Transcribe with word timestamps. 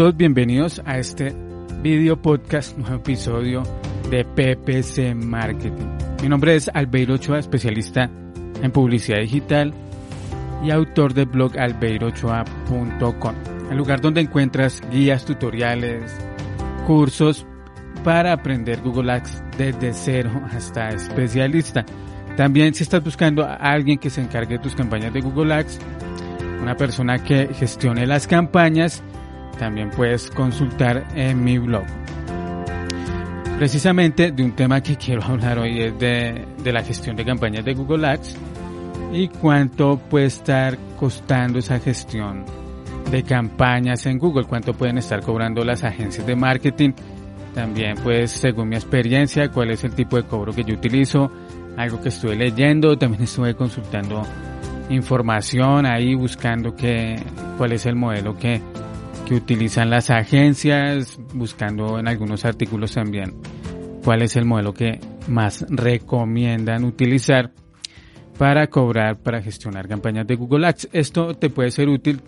Todos, 0.00 0.16
bienvenidos 0.16 0.80
a 0.86 0.96
este 0.96 1.36
video 1.82 2.16
podcast, 2.16 2.74
nuevo 2.78 2.96
episodio 2.96 3.62
de 4.08 4.24
PPC 4.24 5.14
Marketing. 5.14 5.88
Mi 6.22 6.28
nombre 6.30 6.56
es 6.56 6.70
Albeiro 6.72 7.16
Ochoa, 7.16 7.38
especialista 7.38 8.10
en 8.62 8.70
publicidad 8.70 9.18
digital 9.18 9.74
y 10.64 10.70
autor 10.70 11.12
del 11.12 11.26
blog 11.26 11.58
albeirochoa.com, 11.58 13.34
el 13.70 13.76
lugar 13.76 14.00
donde 14.00 14.22
encuentras 14.22 14.82
guías, 14.90 15.26
tutoriales, 15.26 16.16
cursos 16.86 17.44
para 18.02 18.32
aprender 18.32 18.80
Google 18.80 19.12
Ads 19.12 19.42
desde 19.58 19.92
cero 19.92 20.30
hasta 20.50 20.88
especialista. 20.88 21.84
También 22.38 22.72
si 22.72 22.84
estás 22.84 23.04
buscando 23.04 23.44
a 23.44 23.56
alguien 23.56 23.98
que 23.98 24.08
se 24.08 24.22
encargue 24.22 24.56
de 24.56 24.62
tus 24.62 24.74
campañas 24.74 25.12
de 25.12 25.20
Google 25.20 25.52
Ads, 25.52 25.78
una 26.62 26.74
persona 26.74 27.22
que 27.22 27.52
gestione 27.52 28.06
las 28.06 28.26
campañas, 28.26 29.02
también 29.60 29.90
puedes 29.90 30.30
consultar 30.30 31.06
en 31.14 31.44
mi 31.44 31.58
blog. 31.58 31.84
Precisamente 33.58 34.32
de 34.32 34.42
un 34.42 34.52
tema 34.52 34.80
que 34.82 34.96
quiero 34.96 35.22
hablar 35.24 35.58
hoy 35.58 35.82
es 35.82 35.98
de, 35.98 36.46
de 36.64 36.72
la 36.72 36.82
gestión 36.82 37.14
de 37.14 37.26
campañas 37.26 37.62
de 37.62 37.74
Google 37.74 38.08
Ads 38.08 38.36
y 39.12 39.28
cuánto 39.28 39.98
puede 39.98 40.26
estar 40.26 40.78
costando 40.98 41.58
esa 41.58 41.78
gestión 41.78 42.46
de 43.10 43.22
campañas 43.22 44.06
en 44.06 44.18
Google, 44.18 44.44
cuánto 44.44 44.72
pueden 44.72 44.96
estar 44.96 45.20
cobrando 45.20 45.62
las 45.62 45.84
agencias 45.84 46.26
de 46.26 46.34
marketing. 46.34 46.92
También 47.54 47.96
pues 48.02 48.30
según 48.30 48.70
mi 48.70 48.76
experiencia, 48.76 49.50
cuál 49.50 49.72
es 49.72 49.84
el 49.84 49.92
tipo 49.94 50.16
de 50.16 50.22
cobro 50.22 50.54
que 50.54 50.64
yo 50.64 50.72
utilizo, 50.72 51.30
algo 51.76 52.00
que 52.00 52.08
estuve 52.08 52.34
leyendo, 52.34 52.96
también 52.96 53.22
estuve 53.24 53.54
consultando 53.54 54.22
información 54.88 55.84
ahí 55.84 56.14
buscando 56.14 56.74
que, 56.74 57.16
cuál 57.58 57.72
es 57.72 57.84
el 57.84 57.94
modelo 57.94 58.36
que, 58.38 58.62
que 59.30 59.36
utilizan 59.36 59.90
las 59.90 60.10
agencias, 60.10 61.16
buscando 61.34 62.00
en 62.00 62.08
algunos 62.08 62.44
artículos 62.44 62.94
también 62.94 63.36
cuál 64.02 64.22
es 64.22 64.34
el 64.34 64.44
modelo 64.44 64.74
que 64.74 64.98
más 65.28 65.64
recomiendan 65.68 66.82
utilizar 66.82 67.52
para 68.36 68.66
cobrar, 68.66 69.18
para 69.18 69.40
gestionar 69.40 69.86
campañas 69.86 70.26
de 70.26 70.34
Google 70.34 70.66
Ads. 70.66 70.88
Esto 70.90 71.34
te 71.34 71.48
puede 71.48 71.70
ser 71.70 71.88
útil 71.88 72.20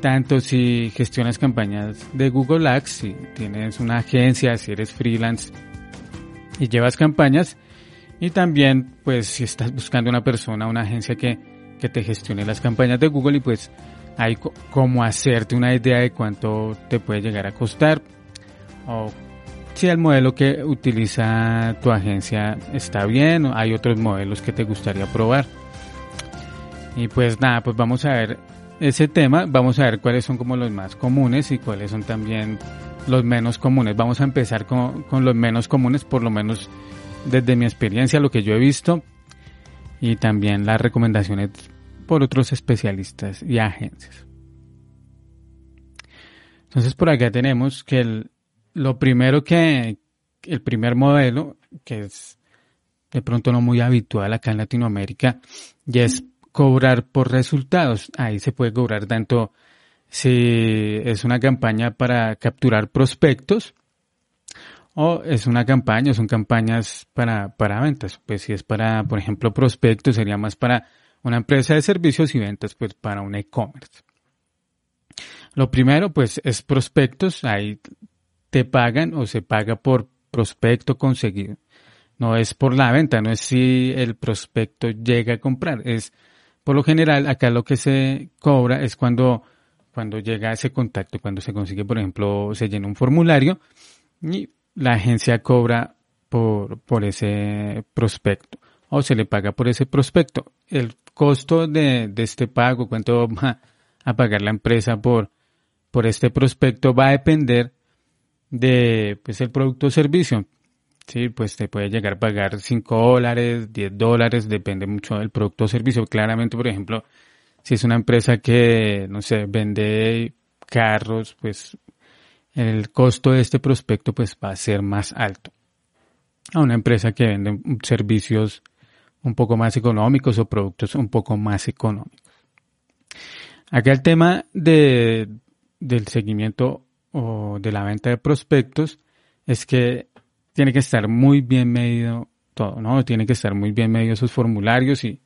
tanto 0.00 0.40
si 0.40 0.90
gestionas 0.90 1.38
campañas 1.38 2.04
de 2.12 2.28
Google 2.28 2.68
Ads, 2.68 2.90
si 2.90 3.14
tienes 3.36 3.78
una 3.78 3.98
agencia, 3.98 4.56
si 4.56 4.72
eres 4.72 4.92
freelance 4.92 5.52
y 6.58 6.66
llevas 6.66 6.96
campañas, 6.96 7.56
y 8.18 8.30
también 8.30 8.96
pues 9.04 9.28
si 9.28 9.44
estás 9.44 9.72
buscando 9.72 10.10
una 10.10 10.24
persona, 10.24 10.66
una 10.66 10.80
agencia 10.80 11.14
que, 11.14 11.38
que 11.80 11.88
te 11.88 12.04
gestione 12.04 12.44
las 12.44 12.60
campañas 12.60 13.00
de 13.00 13.08
Google 13.08 13.38
y 13.38 13.40
pues 13.40 13.70
hay 14.16 14.36
como 14.70 15.02
hacerte 15.02 15.56
una 15.56 15.74
idea 15.74 15.98
de 15.98 16.10
cuánto 16.10 16.76
te 16.88 17.00
puede 17.00 17.22
llegar 17.22 17.46
a 17.46 17.52
costar 17.52 18.00
o 18.86 19.10
si 19.74 19.88
el 19.88 19.98
modelo 19.98 20.34
que 20.34 20.62
utiliza 20.62 21.76
tu 21.82 21.90
agencia 21.90 22.58
está 22.72 23.06
bien 23.06 23.46
o 23.46 23.56
hay 23.56 23.72
otros 23.72 23.98
modelos 23.98 24.42
que 24.42 24.52
te 24.52 24.64
gustaría 24.64 25.06
probar. 25.06 25.46
Y 26.96 27.08
pues 27.08 27.40
nada, 27.40 27.62
pues 27.62 27.76
vamos 27.76 28.04
a 28.04 28.10
ver 28.10 28.38
ese 28.80 29.08
tema, 29.08 29.46
vamos 29.48 29.78
a 29.78 29.84
ver 29.84 30.00
cuáles 30.00 30.24
son 30.24 30.36
como 30.36 30.56
los 30.56 30.70
más 30.70 30.96
comunes 30.96 31.50
y 31.50 31.58
cuáles 31.58 31.92
son 31.92 32.02
también 32.02 32.58
los 33.06 33.24
menos 33.24 33.58
comunes. 33.58 33.96
Vamos 33.96 34.20
a 34.20 34.24
empezar 34.24 34.66
con, 34.66 35.02
con 35.04 35.24
los 35.24 35.34
menos 35.34 35.68
comunes, 35.68 36.04
por 36.04 36.22
lo 36.22 36.30
menos 36.30 36.68
desde 37.24 37.56
mi 37.56 37.64
experiencia, 37.64 38.20
lo 38.20 38.30
que 38.30 38.42
yo 38.42 38.54
he 38.54 38.58
visto 38.58 39.02
y 40.00 40.16
también 40.16 40.66
las 40.66 40.80
recomendaciones 40.80 41.50
por 42.06 42.22
otros 42.22 42.52
especialistas 42.52 43.42
y 43.42 43.58
agencias. 43.58 44.26
Entonces 46.64 46.94
por 46.94 47.10
acá 47.10 47.30
tenemos 47.30 47.84
que 47.84 48.00
el, 48.00 48.30
lo 48.74 48.98
primero 48.98 49.44
que, 49.44 49.98
el 50.42 50.62
primer 50.62 50.96
modelo, 50.96 51.56
que 51.84 52.00
es 52.00 52.38
de 53.10 53.22
pronto 53.22 53.52
no 53.52 53.60
muy 53.60 53.80
habitual 53.80 54.32
acá 54.32 54.52
en 54.52 54.58
Latinoamérica, 54.58 55.40
ya 55.84 56.04
es 56.04 56.24
cobrar 56.52 57.06
por 57.06 57.30
resultados. 57.30 58.10
Ahí 58.16 58.38
se 58.38 58.52
puede 58.52 58.72
cobrar 58.72 59.06
tanto 59.06 59.52
si 60.08 61.00
es 61.04 61.24
una 61.24 61.38
campaña 61.38 61.92
para 61.92 62.36
capturar 62.36 62.88
prospectos 62.90 63.74
o 64.94 65.22
es 65.24 65.46
una 65.46 65.64
campaña, 65.64 66.14
son 66.14 66.26
campañas 66.26 67.06
para, 67.12 67.56
para 67.56 67.80
ventas. 67.80 68.20
Pues 68.24 68.42
si 68.42 68.52
es 68.52 68.62
para, 68.62 69.04
por 69.04 69.18
ejemplo, 69.18 69.52
prospectos, 69.52 70.16
sería 70.16 70.36
más 70.36 70.56
para 70.56 70.88
una 71.22 71.36
empresa 71.36 71.74
de 71.74 71.82
servicios 71.82 72.34
y 72.34 72.38
ventas, 72.38 72.74
pues 72.74 72.94
para 72.94 73.22
un 73.22 73.34
e-commerce. 73.34 74.02
Lo 75.54 75.70
primero, 75.70 76.12
pues, 76.12 76.40
es 76.44 76.62
prospectos. 76.62 77.44
Ahí 77.44 77.80
te 78.50 78.64
pagan 78.64 79.14
o 79.14 79.26
se 79.26 79.42
paga 79.42 79.76
por 79.76 80.08
prospecto 80.30 80.96
conseguido. 80.98 81.56
No 82.18 82.36
es 82.36 82.54
por 82.54 82.74
la 82.74 82.92
venta, 82.92 83.20
no 83.20 83.30
es 83.30 83.40
si 83.40 83.92
el 83.96 84.14
prospecto 84.16 84.90
llega 84.90 85.34
a 85.34 85.38
comprar. 85.38 85.82
Es, 85.86 86.12
por 86.62 86.76
lo 86.76 86.82
general, 86.82 87.26
acá 87.26 87.50
lo 87.50 87.64
que 87.64 87.76
se 87.76 88.30
cobra 88.38 88.82
es 88.82 88.96
cuando, 88.96 89.42
cuando 89.92 90.18
llega 90.18 90.52
ese 90.52 90.70
contacto, 90.70 91.18
cuando 91.18 91.40
se 91.40 91.52
consigue, 91.52 91.84
por 91.84 91.98
ejemplo, 91.98 92.54
se 92.54 92.68
llena 92.68 92.86
un 92.86 92.94
formulario 92.94 93.58
y 94.20 94.50
la 94.74 94.92
agencia 94.92 95.42
cobra 95.42 95.96
por, 96.28 96.78
por 96.80 97.04
ese 97.04 97.84
prospecto 97.94 98.58
o 98.90 99.02
se 99.02 99.14
le 99.14 99.24
paga 99.24 99.52
por 99.52 99.68
ese 99.68 99.86
prospecto. 99.86 100.52
El 100.68 100.96
costo 101.14 101.66
de, 101.66 102.08
de 102.08 102.22
este 102.22 102.48
pago, 102.48 102.88
cuánto 102.88 103.28
va 103.42 103.60
a 104.04 104.16
pagar 104.16 104.42
la 104.42 104.50
empresa 104.50 105.00
por, 105.00 105.30
por 105.90 106.06
este 106.06 106.30
prospecto 106.30 106.92
va 106.94 107.08
a 107.08 107.12
depender 107.12 107.72
de 108.50 109.18
pues 109.22 109.40
el 109.40 109.50
producto 109.50 109.86
o 109.86 109.90
servicio. 109.90 110.44
Sí, 111.06 111.28
pues 111.28 111.56
te 111.56 111.68
puede 111.68 111.88
llegar 111.88 112.14
a 112.14 112.18
pagar 112.18 112.60
5 112.60 112.96
dólares, 112.96 113.72
10 113.72 113.98
dólares, 113.98 114.48
depende 114.48 114.86
mucho 114.86 115.16
del 115.16 115.30
producto 115.30 115.64
o 115.64 115.68
servicio. 115.68 116.04
Claramente, 116.06 116.56
por 116.56 116.68
ejemplo, 116.68 117.04
si 117.62 117.74
es 117.74 117.84
una 117.84 117.96
empresa 117.96 118.38
que, 118.38 119.06
no 119.08 119.22
sé, 119.22 119.46
vende 119.46 120.34
carros, 120.66 121.36
pues 121.40 121.76
el 122.54 122.90
costo 122.90 123.30
de 123.32 123.40
este 123.40 123.58
prospecto 123.58 124.12
pues 124.12 124.36
va 124.42 124.50
a 124.50 124.56
ser 124.56 124.82
más 124.82 125.12
alto. 125.12 125.52
A 126.54 126.60
una 126.60 126.74
empresa 126.74 127.12
que 127.12 127.26
vende 127.26 127.60
servicios 127.82 128.62
un 129.22 129.34
poco 129.34 129.56
más 129.56 129.76
económicos 129.76 130.38
o 130.38 130.46
productos 130.46 130.94
un 130.94 131.08
poco 131.08 131.36
más 131.36 131.68
económicos. 131.68 132.20
Acá 133.70 133.92
el 133.92 134.02
tema 134.02 134.44
de, 134.52 135.28
del 135.78 136.08
seguimiento 136.08 136.84
o 137.12 137.58
de 137.60 137.72
la 137.72 137.84
venta 137.84 138.10
de 138.10 138.18
prospectos 138.18 138.98
es 139.46 139.66
que 139.66 140.08
tiene 140.52 140.72
que 140.72 140.80
estar 140.80 141.06
muy 141.08 141.40
bien 141.40 141.70
medido 141.70 142.28
todo, 142.54 142.80
¿no? 142.80 143.04
Tiene 143.04 143.26
que 143.26 143.32
estar 143.34 143.54
muy 143.54 143.72
bien 143.72 143.90
medido 143.90 144.16
sus 144.16 144.32
formularios 144.32 145.04
y, 145.04 145.20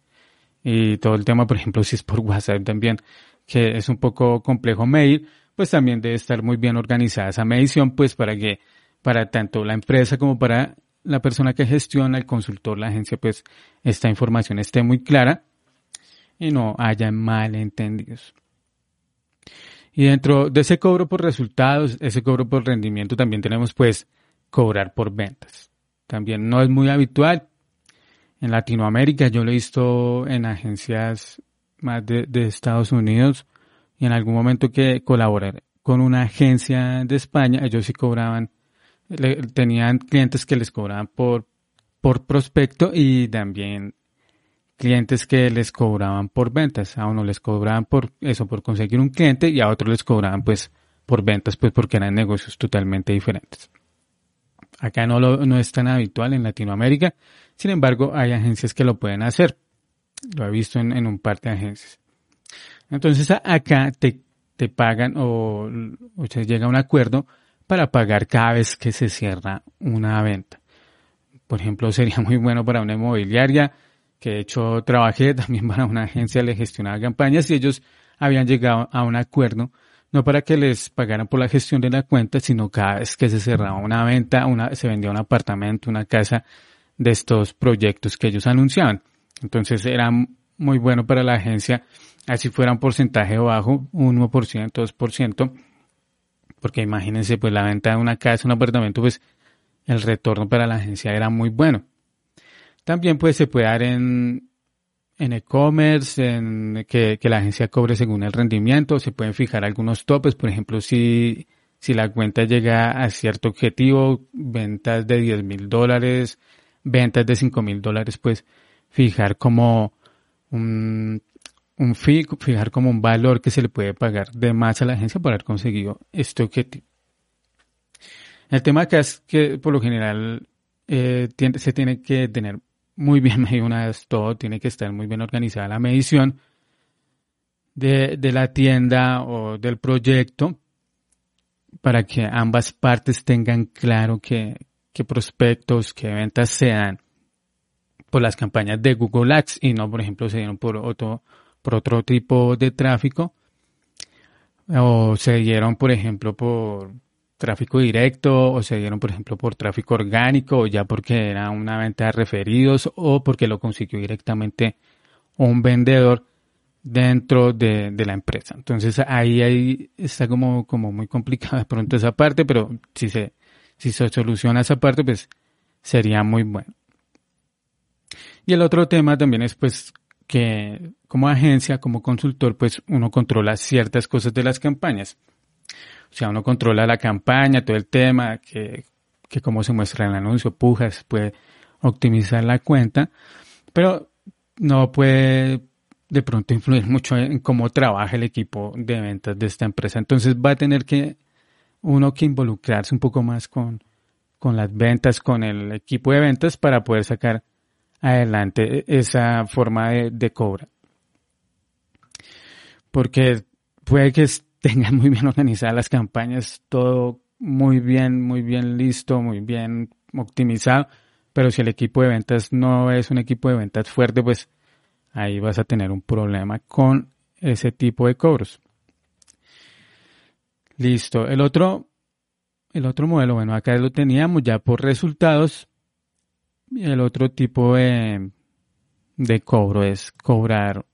y 0.62 0.98
todo 0.98 1.14
el 1.14 1.24
tema, 1.24 1.46
por 1.46 1.56
ejemplo, 1.56 1.82
si 1.84 1.96
es 1.96 2.02
por 2.02 2.20
WhatsApp 2.20 2.64
también, 2.64 2.98
que 3.46 3.76
es 3.76 3.88
un 3.88 3.96
poco 3.96 4.42
complejo 4.42 4.86
medir, 4.86 5.26
pues 5.54 5.70
también 5.70 6.00
debe 6.00 6.14
estar 6.14 6.42
muy 6.42 6.56
bien 6.56 6.76
organizada 6.76 7.30
esa 7.30 7.44
medición, 7.44 7.94
pues 7.94 8.14
para 8.14 8.36
que, 8.36 8.60
para 9.02 9.30
tanto 9.30 9.64
la 9.64 9.74
empresa 9.74 10.18
como 10.18 10.38
para 10.38 10.74
la 11.02 11.20
persona 11.20 11.52
que 11.52 11.66
gestiona, 11.66 12.18
el 12.18 12.26
consultor, 12.26 12.78
la 12.78 12.88
agencia, 12.88 13.18
pues 13.18 13.44
esta 13.82 14.08
información 14.08 14.58
esté 14.58 14.82
muy 14.82 15.02
clara 15.02 15.44
y 16.38 16.50
no 16.50 16.74
haya 16.78 17.10
malentendidos. 17.12 18.34
Y 19.92 20.04
dentro 20.04 20.50
de 20.50 20.62
ese 20.62 20.78
cobro 20.78 21.08
por 21.08 21.22
resultados, 21.22 21.98
ese 22.00 22.22
cobro 22.22 22.48
por 22.48 22.66
rendimiento, 22.66 23.14
también 23.14 23.42
tenemos 23.42 23.72
pues 23.72 24.08
cobrar 24.50 24.92
por 24.92 25.12
ventas. 25.14 25.70
También 26.06 26.48
no 26.48 26.62
es 26.62 26.68
muy 26.68 26.88
habitual. 26.88 27.48
En 28.40 28.50
Latinoamérica 28.50 29.28
yo 29.28 29.44
lo 29.44 29.50
he 29.50 29.54
visto 29.54 30.26
en 30.26 30.46
agencias 30.46 31.40
más 31.80 32.04
de, 32.04 32.26
Estados 32.46 32.92
Unidos 32.92 33.46
en 33.98 34.12
algún 34.12 34.34
momento 34.34 34.70
que 34.70 35.02
colaboré 35.04 35.62
con 35.82 36.00
una 36.00 36.22
agencia 36.22 37.04
de 37.04 37.16
España, 37.16 37.60
ellos 37.62 37.86
sí 37.86 37.92
cobraban, 37.92 38.50
tenían 39.52 39.98
clientes 39.98 40.46
que 40.46 40.56
les 40.56 40.70
cobraban 40.70 41.08
por, 41.08 41.46
por 42.00 42.24
prospecto 42.24 42.90
y 42.92 43.28
también 43.28 43.94
clientes 44.76 45.26
que 45.26 45.50
les 45.50 45.72
cobraban 45.72 46.28
por 46.28 46.52
ventas. 46.52 46.98
A 46.98 47.06
uno 47.06 47.22
les 47.24 47.40
cobraban 47.40 47.84
por 47.84 48.12
eso, 48.20 48.46
por 48.46 48.62
conseguir 48.62 49.00
un 49.00 49.10
cliente 49.10 49.48
y 49.48 49.60
a 49.60 49.68
otros 49.68 49.90
les 49.90 50.04
cobraban 50.04 50.42
pues 50.42 50.70
por 51.06 51.22
ventas, 51.22 51.56
pues 51.56 51.72
porque 51.72 51.98
eran 51.98 52.14
negocios 52.14 52.56
totalmente 52.56 53.12
diferentes. 53.12 53.70
Acá 54.80 55.06
no, 55.06 55.20
lo, 55.20 55.44
no 55.46 55.58
es 55.58 55.70
tan 55.72 55.88
habitual 55.88 56.32
en 56.32 56.42
Latinoamérica. 56.42 57.14
Sin 57.56 57.70
embargo, 57.70 58.12
hay 58.14 58.32
agencias 58.32 58.74
que 58.74 58.84
lo 58.84 58.98
pueden 58.98 59.22
hacer. 59.22 59.56
Lo 60.36 60.46
he 60.46 60.50
visto 60.50 60.80
en, 60.80 61.06
un 61.06 61.18
par 61.18 61.40
de 61.40 61.50
agencias. 61.50 62.00
Entonces 62.90 63.30
acá 63.30 63.92
te, 63.92 64.20
te 64.56 64.68
pagan 64.68 65.14
o, 65.16 65.68
o 66.16 66.26
se 66.26 66.44
llega 66.44 66.66
a 66.66 66.68
un 66.68 66.76
acuerdo 66.76 67.26
para 67.66 67.90
pagar 67.90 68.26
cada 68.26 68.54
vez 68.54 68.76
que 68.76 68.92
se 68.92 69.08
cierra 69.08 69.62
una 69.78 70.22
venta. 70.22 70.60
Por 71.46 71.60
ejemplo, 71.60 71.90
sería 71.92 72.18
muy 72.18 72.36
bueno 72.36 72.64
para 72.64 72.82
una 72.82 72.94
inmobiliaria 72.94 73.72
que 74.18 74.30
de 74.30 74.40
hecho 74.40 74.82
trabajé 74.84 75.34
también 75.34 75.68
para 75.68 75.84
una 75.84 76.04
agencia 76.04 76.42
de 76.42 76.54
gestionar 76.54 77.00
campañas 77.00 77.50
y 77.50 77.54
ellos 77.54 77.82
habían 78.18 78.46
llegado 78.46 78.88
a 78.92 79.02
un 79.02 79.16
acuerdo 79.16 79.70
no 80.14 80.22
para 80.22 80.42
que 80.42 80.56
les 80.56 80.90
pagaran 80.90 81.26
por 81.26 81.40
la 81.40 81.48
gestión 81.48 81.80
de 81.80 81.90
la 81.90 82.04
cuenta, 82.04 82.38
sino 82.38 82.68
cada 82.68 83.00
vez 83.00 83.16
que 83.16 83.28
se 83.28 83.40
cerraba 83.40 83.76
una 83.78 84.04
venta, 84.04 84.46
una, 84.46 84.72
se 84.76 84.86
vendía 84.86 85.10
un 85.10 85.18
apartamento, 85.18 85.90
una 85.90 86.04
casa 86.04 86.44
de 86.96 87.10
estos 87.10 87.52
proyectos 87.52 88.16
que 88.16 88.28
ellos 88.28 88.46
anunciaban. 88.46 89.02
Entonces 89.42 89.84
era 89.84 90.12
muy 90.56 90.78
bueno 90.78 91.04
para 91.04 91.24
la 91.24 91.34
agencia, 91.34 91.82
así 92.26 92.50
fuera 92.50 92.72
un 92.72 92.78
porcentaje 92.78 93.38
bajo, 93.38 93.88
1%, 93.92 94.72
2%, 94.72 95.52
porque 96.60 96.82
imagínense, 96.82 97.38
pues 97.38 97.52
la 97.52 97.62
venta 97.62 97.90
de 97.90 97.96
una 97.96 98.16
casa, 98.16 98.48
un 98.48 98.52
apartamento, 98.52 99.00
pues 99.00 99.20
el 99.86 100.00
retorno 100.02 100.48
para 100.48 100.66
la 100.66 100.76
agencia 100.76 101.12
era 101.12 101.28
muy 101.28 101.50
bueno. 101.50 101.84
También 102.84 103.18
pues 103.18 103.36
se 103.36 103.46
puede 103.46 103.66
dar 103.66 103.82
en, 103.82 104.48
en 105.18 105.32
e-commerce, 105.32 106.24
en 106.24 106.84
que, 106.88 107.18
que, 107.18 107.28
la 107.28 107.38
agencia 107.38 107.68
cobre 107.68 107.96
según 107.96 108.22
el 108.22 108.32
rendimiento, 108.32 108.98
se 108.98 109.12
pueden 109.12 109.34
fijar 109.34 109.64
algunos 109.64 110.04
topes, 110.04 110.34
por 110.34 110.50
ejemplo, 110.50 110.80
si, 110.80 111.46
si 111.78 111.94
la 111.94 112.10
cuenta 112.10 112.44
llega 112.44 112.92
a 112.92 113.10
cierto 113.10 113.48
objetivo, 113.48 114.22
ventas 114.32 115.06
de 115.06 115.18
10 115.18 115.44
mil 115.44 115.68
dólares, 115.68 116.38
ventas 116.82 117.26
de 117.26 117.36
5 117.36 117.62
mil 117.62 117.82
dólares, 117.82 118.18
pues 118.18 118.44
fijar 118.88 119.36
como 119.36 119.92
un, 120.50 121.22
un 121.76 121.94
fee, 121.94 122.24
fijar 122.40 122.70
como 122.70 122.90
un 122.90 123.02
valor 123.02 123.40
que 123.40 123.50
se 123.50 123.62
le 123.62 123.68
puede 123.68 123.94
pagar 123.94 124.30
de 124.32 124.52
más 124.52 124.80
a 124.80 124.84
la 124.84 124.92
agencia 124.94 125.20
por 125.20 125.32
haber 125.32 125.44
conseguido 125.44 126.00
este 126.12 126.42
objetivo. 126.42 126.86
El 128.50 128.62
tema 128.62 128.82
acá 128.82 129.00
es 129.00 129.20
que 129.26 129.58
por 129.58 129.72
lo 129.72 129.80
general 129.80 130.46
eh, 130.86 131.28
se 131.56 131.72
tiene 131.72 132.00
que 132.02 132.28
tener 132.28 132.60
muy 132.96 133.20
bien 133.20 133.42
medido 133.42 133.66
una 133.66 133.86
vez 133.86 134.06
todo, 134.06 134.36
tiene 134.36 134.60
que 134.60 134.68
estar 134.68 134.92
muy 134.92 135.06
bien 135.06 135.20
organizada 135.20 135.68
la 135.68 135.78
medición 135.78 136.38
de, 137.74 138.16
de 138.18 138.32
la 138.32 138.52
tienda 138.52 139.22
o 139.22 139.58
del 139.58 139.78
proyecto 139.78 140.58
para 141.80 142.04
que 142.04 142.24
ambas 142.30 142.72
partes 142.72 143.24
tengan 143.24 143.66
claro 143.66 144.20
qué, 144.20 144.56
qué 144.92 145.04
prospectos, 145.04 145.92
qué 145.92 146.08
ventas 146.08 146.50
se 146.50 146.68
dan 146.68 146.98
por 148.10 148.22
las 148.22 148.36
campañas 148.36 148.80
de 148.80 148.94
Google 148.94 149.34
Ads 149.34 149.58
y 149.60 149.74
no, 149.74 149.90
por 149.90 150.00
ejemplo, 150.00 150.28
se 150.28 150.38
dieron 150.38 150.56
por 150.56 150.76
otro, 150.76 151.22
por 151.64 151.76
otro 151.76 152.02
tipo 152.02 152.56
de 152.56 152.72
tráfico 152.72 153.32
o 154.68 155.16
se 155.16 155.36
dieron, 155.36 155.76
por 155.76 155.90
ejemplo, 155.90 156.36
por 156.36 156.92
tráfico 157.38 157.78
directo 157.78 158.52
o 158.52 158.62
se 158.62 158.76
dieron, 158.76 159.00
por 159.00 159.10
ejemplo, 159.10 159.38
por 159.38 159.54
tráfico 159.54 159.94
orgánico 159.94 160.58
o 160.58 160.66
ya 160.66 160.84
porque 160.84 161.30
era 161.30 161.48
una 161.48 161.78
venta 161.78 162.04
de 162.04 162.12
referidos 162.12 162.92
o 162.96 163.24
porque 163.24 163.48
lo 163.48 163.58
consiguió 163.58 163.98
directamente 163.98 164.76
un 165.38 165.62
vendedor 165.62 166.26
dentro 166.82 167.54
de, 167.54 167.90
de, 167.90 168.04
la 168.04 168.12
empresa. 168.12 168.54
Entonces 168.58 168.98
ahí, 168.98 169.40
ahí 169.40 169.90
está 169.96 170.28
como, 170.28 170.66
como 170.66 170.92
muy 170.92 171.06
complicada 171.08 171.60
de 171.60 171.64
pronto 171.64 171.96
esa 171.96 172.12
parte, 172.12 172.44
pero 172.44 172.78
si 172.94 173.08
se, 173.08 173.32
si 173.78 173.90
se 173.90 174.10
soluciona 174.10 174.60
esa 174.60 174.76
parte, 174.76 175.02
pues 175.02 175.30
sería 175.80 176.22
muy 176.22 176.42
bueno. 176.42 176.74
Y 178.44 178.52
el 178.52 178.60
otro 178.60 178.86
tema 178.86 179.16
también 179.16 179.40
es 179.40 179.54
pues 179.54 179.94
que 180.34 180.90
como 181.06 181.28
agencia, 181.28 181.78
como 181.78 182.02
consultor, 182.02 182.56
pues 182.56 182.82
uno 182.88 183.08
controla 183.12 183.56
ciertas 183.56 184.08
cosas 184.08 184.34
de 184.34 184.42
las 184.42 184.58
campañas. 184.58 185.16
O 186.10 186.12
sea, 186.16 186.28
uno 186.28 186.42
controla 186.42 186.88
la 186.88 186.96
campaña, 186.96 187.64
todo 187.64 187.76
el 187.76 187.86
tema, 187.86 188.38
que, 188.38 188.84
que 189.28 189.40
cómo 189.40 189.62
se 189.62 189.72
muestra 189.72 190.08
el 190.08 190.14
anuncio, 190.16 190.52
pujas, 190.52 191.04
puede 191.04 191.34
optimizar 191.82 192.42
la 192.42 192.58
cuenta, 192.58 193.10
pero 193.72 194.10
no 194.56 194.90
puede 194.90 195.60
de 196.08 196.22
pronto 196.22 196.52
influir 196.52 196.84
mucho 196.84 197.16
en 197.16 197.38
cómo 197.38 197.70
trabaja 197.70 198.16
el 198.16 198.24
equipo 198.24 198.72
de 198.76 199.00
ventas 199.00 199.38
de 199.38 199.46
esta 199.46 199.66
empresa. 199.66 200.00
Entonces 200.00 200.34
va 200.34 200.50
a 200.50 200.56
tener 200.56 200.84
que 200.84 201.16
uno 201.80 202.12
que 202.12 202.24
involucrarse 202.24 202.92
un 202.92 202.98
poco 202.98 203.22
más 203.22 203.46
con, 203.46 203.84
con 204.40 204.56
las 204.56 204.74
ventas, 204.74 205.20
con 205.20 205.44
el 205.44 205.70
equipo 205.70 206.10
de 206.10 206.18
ventas 206.18 206.56
para 206.56 206.82
poder 206.82 207.04
sacar 207.04 207.44
adelante 208.04 208.84
esa 208.86 209.46
forma 209.46 209.90
de, 209.90 210.10
de 210.10 210.30
cobra. 210.30 210.68
Porque 212.90 213.44
puede 213.84 214.12
que 214.12 214.26
tengan 214.60 214.96
muy 214.96 215.10
bien 215.10 215.26
organizadas 215.26 215.74
las 215.74 215.88
campañas, 215.88 216.62
todo 216.68 217.20
muy 217.38 217.80
bien, 217.80 218.20
muy 218.20 218.42
bien 218.42 218.76
listo, 218.76 219.20
muy 219.20 219.40
bien 219.40 219.90
optimizado, 220.16 220.86
pero 221.32 221.50
si 221.50 221.62
el 221.62 221.68
equipo 221.68 222.02
de 222.02 222.08
ventas 222.08 222.52
no 222.52 222.92
es 222.92 223.10
un 223.10 223.18
equipo 223.18 223.48
de 223.48 223.56
ventas 223.56 223.90
fuerte, 223.90 224.22
pues 224.22 224.48
ahí 225.12 225.40
vas 225.40 225.58
a 225.58 225.64
tener 225.64 225.90
un 225.90 226.02
problema 226.02 226.58
con 226.60 227.10
ese 227.40 227.72
tipo 227.72 228.06
de 228.06 228.16
cobros. 228.16 228.60
Listo. 230.76 231.26
El 231.26 231.40
otro, 231.40 231.88
el 232.72 232.86
otro 232.86 233.06
modelo, 233.06 233.34
bueno, 233.34 233.54
acá 233.54 233.76
lo 233.76 233.90
teníamos 233.90 234.42
ya 234.42 234.58
por 234.58 234.82
resultados. 234.82 235.68
El 236.76 237.00
otro 237.00 237.30
tipo 237.30 237.76
de, 237.76 238.30
de 239.16 239.40
cobro 239.40 239.84
es 239.84 240.12
cobrar 240.12 240.84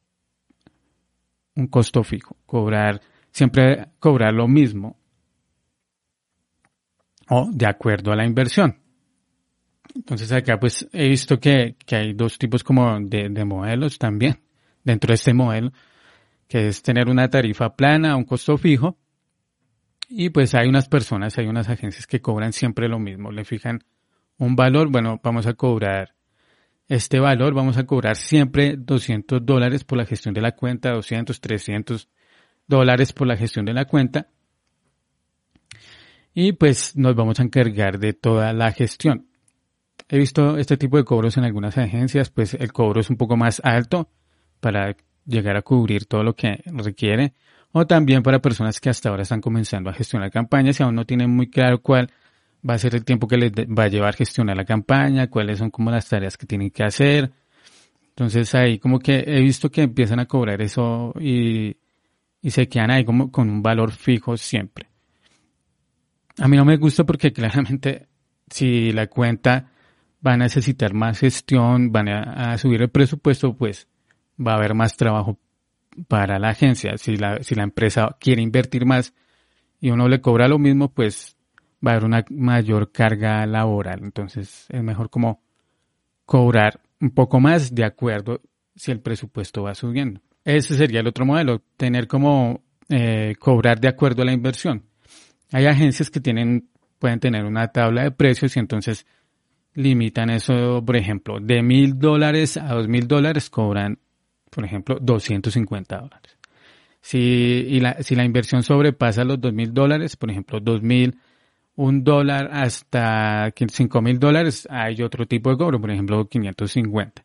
un 1.56 1.67
costo 1.67 2.03
fijo, 2.03 2.37
cobrar 2.47 3.00
siempre 3.31 3.88
cobrar 3.99 4.35
lo 4.35 4.49
mismo 4.49 4.99
o 7.29 7.49
de 7.53 7.67
acuerdo 7.67 8.12
a 8.12 8.17
la 8.17 8.27
inversión. 8.27 8.77
Entonces 9.94 10.31
acá 10.32 10.59
pues 10.59 10.88
he 10.93 11.09
visto 11.09 11.38
que, 11.38 11.77
que 11.87 11.97
hay 11.97 12.12
dos 12.12 12.38
tipos 12.38 12.62
como 12.62 12.99
de, 13.00 13.29
de, 13.29 13.44
modelos 13.44 13.99
también 13.99 14.41
dentro 14.85 15.09
de 15.09 15.15
este 15.15 15.35
modelo, 15.35 15.73
que 16.49 16.69
es 16.69 16.82
tener 16.82 17.09
una 17.09 17.29
tarifa 17.29 17.75
plana, 17.75 18.17
un 18.17 18.25
costo 18.25 18.56
fijo, 18.56 18.99
y 20.09 20.31
pues 20.31 20.55
hay 20.55 20.69
unas 20.69 20.88
personas, 20.88 21.38
hay 21.38 21.47
unas 21.47 21.69
agencias 21.69 22.06
que 22.06 22.21
cobran 22.21 22.53
siempre 22.53 22.88
lo 22.88 22.99
mismo, 22.99 23.31
le 23.31 23.44
fijan 23.44 23.85
un 24.41 24.57
valor, 24.57 24.89
bueno, 24.89 25.21
vamos 25.23 25.47
a 25.47 25.53
cobrar 25.53 26.15
este 26.89 27.21
valor, 27.21 27.53
vamos 27.53 27.77
a 27.77 27.85
cobrar 27.85 28.17
siempre 28.17 28.75
200 28.77 29.45
dólares 29.45 29.85
por 29.85 29.99
la 29.99 30.07
gestión 30.07 30.33
de 30.35 30.41
la 30.41 30.53
cuenta, 30.53 30.93
200, 30.93 31.41
300, 31.41 32.09
dólares 32.67 33.13
por 33.13 33.27
la 33.27 33.37
gestión 33.37 33.67
de 33.67 33.75
la 33.75 33.85
cuenta. 33.85 34.29
Y 36.33 36.53
pues 36.53 36.97
nos 36.97 37.15
vamos 37.15 37.39
a 37.39 37.43
encargar 37.43 37.99
de 37.99 38.15
toda 38.15 38.55
la 38.55 38.73
gestión. 38.73 39.29
He 40.09 40.17
visto 40.17 40.56
este 40.56 40.79
tipo 40.79 40.97
de 40.97 41.05
cobros 41.05 41.37
en 41.37 41.44
algunas 41.44 41.77
agencias, 41.77 42.31
pues 42.31 42.55
el 42.55 42.73
cobro 42.73 43.03
es 43.03 43.11
un 43.11 43.19
poco 43.19 43.37
más 43.37 43.61
alto 43.63 44.09
para 44.61 44.97
llegar 45.27 45.56
a 45.59 45.63
cubrir 45.63 46.06
todo 46.06 46.25
lo 46.25 46.35
que 46.35 46.63
requiere. 46.65 47.35
O 47.73 47.87
también 47.87 48.23
para 48.23 48.41
personas 48.41 48.81
que 48.81 48.89
hasta 48.89 49.11
ahora 49.11 49.23
están 49.23 49.43
comenzando 49.43 49.91
a 49.91 49.93
gestionar 49.93 50.31
campañas 50.31 50.81
y 50.81 50.82
aún 50.82 50.94
no 50.94 51.05
tienen 51.05 51.31
muy 51.31 51.51
claro 51.51 51.82
cuál 51.82 52.11
va 52.69 52.74
a 52.74 52.79
ser 52.79 52.94
el 52.94 53.05
tiempo 53.05 53.26
que 53.26 53.36
les 53.36 53.52
va 53.52 53.84
a 53.84 53.88
llevar 53.88 54.14
gestionar 54.14 54.56
la 54.56 54.64
campaña, 54.64 55.29
cuáles 55.29 55.58
son 55.58 55.70
como 55.70 55.90
las 55.90 56.08
tareas 56.08 56.36
que 56.36 56.46
tienen 56.46 56.70
que 56.70 56.84
hacer. 56.84 57.31
Entonces 58.10 58.55
ahí 58.55 58.79
como 58.79 58.98
que 58.98 59.24
he 59.26 59.40
visto 59.40 59.70
que 59.70 59.82
empiezan 59.82 60.20
a 60.20 60.26
cobrar 60.26 60.60
eso 60.60 61.14
y 61.19 61.76
y 62.43 62.50
se 62.50 62.69
quedan 62.69 62.90
ahí 62.90 63.05
como 63.05 63.31
con 63.31 63.48
un 63.50 63.62
valor 63.62 63.93
fijo 63.93 64.36
siempre. 64.36 64.86
A 66.38 66.48
mí 66.48 66.56
no 66.56 66.64
me 66.64 66.76
gusta 66.76 67.05
porque 67.05 67.32
claramente 67.32 68.08
si 68.48 68.93
la 68.93 69.06
cuenta 69.06 69.70
va 70.26 70.34
a 70.34 70.36
necesitar 70.36 70.93
más 70.93 71.19
gestión, 71.19 71.93
van 71.93 72.08
a, 72.08 72.58
subir 72.58 72.82
el 72.82 72.90
presupuesto, 72.90 73.56
pues 73.56 73.88
va 74.38 74.52
a 74.52 74.56
haber 74.56 74.74
más 74.74 74.96
trabajo 74.96 75.38
para 76.08 76.38
la 76.38 76.50
agencia. 76.50 76.96
Si 76.98 77.17
la, 77.17 77.43
si 77.43 77.55
la 77.55 77.62
empresa 77.62 78.17
quiere 78.20 78.43
invertir 78.43 78.84
más 78.84 79.14
y 79.81 79.90
uno 79.90 80.08
le 80.08 80.20
cobra 80.20 80.46
lo 80.46 80.58
mismo, 80.58 80.93
pues 80.93 81.36
va 81.84 81.93
a 81.93 81.94
haber 81.94 82.05
una 82.05 82.25
mayor 82.31 82.93
carga 82.93 83.46
laboral. 83.46 84.01
Entonces 84.03 84.67
es 84.69 84.82
mejor 84.82 85.10
como 85.10 85.43
cobrar 86.25 86.81
un 87.01 87.10
poco 87.10 87.41
más 87.41 87.75
de 87.75 87.84
acuerdo 87.84 88.41
si 88.75 88.91
el 88.91 89.01
presupuesto 89.01 89.63
va 89.63 89.75
subiendo. 89.75 90.20
Ese 90.44 90.77
sería 90.77 91.01
el 91.01 91.06
otro 91.06 91.27
modelo, 91.27 91.63
tener 91.77 92.06
como 92.06 92.63
eh, 92.89 93.34
cobrar 93.39 93.81
de 93.81 93.89
acuerdo 93.89 94.22
a 94.22 94.25
la 94.25 94.32
inversión. 94.32 94.84
Hay 95.53 95.67
agencias 95.67 96.10
que 96.10 96.20
tienen, 96.20 96.69
pueden 96.99 97.20
tener 97.20 97.44
una 97.44 97.69
tabla 97.69 98.05
de 98.05 98.10
precios 98.10 98.56
y 98.56 98.60
entonces 98.60 99.06
limitan 99.75 100.31
eso, 100.31 100.82
por 100.84 100.96
ejemplo, 100.96 101.39
de 101.41 101.63
mil 101.63 101.99
dólares 101.99 102.56
a 102.56 102.75
dos 102.75 102.89
mil 102.89 103.06
dólares 103.06 103.51
cobran, 103.51 103.99
por 104.51 104.65
ejemplo, 104.65 104.99
250 105.01 105.96
dólares. 105.96 106.39
Si, 107.01 107.19
y 107.19 107.81
la, 107.81 108.03
si 108.03 108.15
la 108.15 108.25
inversión 108.25 108.63
sobrepasa 108.63 109.25
los 109.25 109.41
dos 109.41 109.53
mil 109.53 109.72
dólares, 109.72 110.17
por 110.17 110.31
ejemplo, 110.31 110.60
dos 110.60 110.82
mil, 110.82 111.19
un 111.81 112.05
dólar 112.05 112.51
hasta 112.53 113.53
cinco 113.72 114.03
mil 114.03 114.19
dólares, 114.19 114.69
hay 114.70 115.01
otro 115.03 115.27
tipo 115.27 115.51
de 115.51 115.56
cobro, 115.56 115.81
por 115.81 115.91
ejemplo, 115.91 116.29
550. 116.29 117.25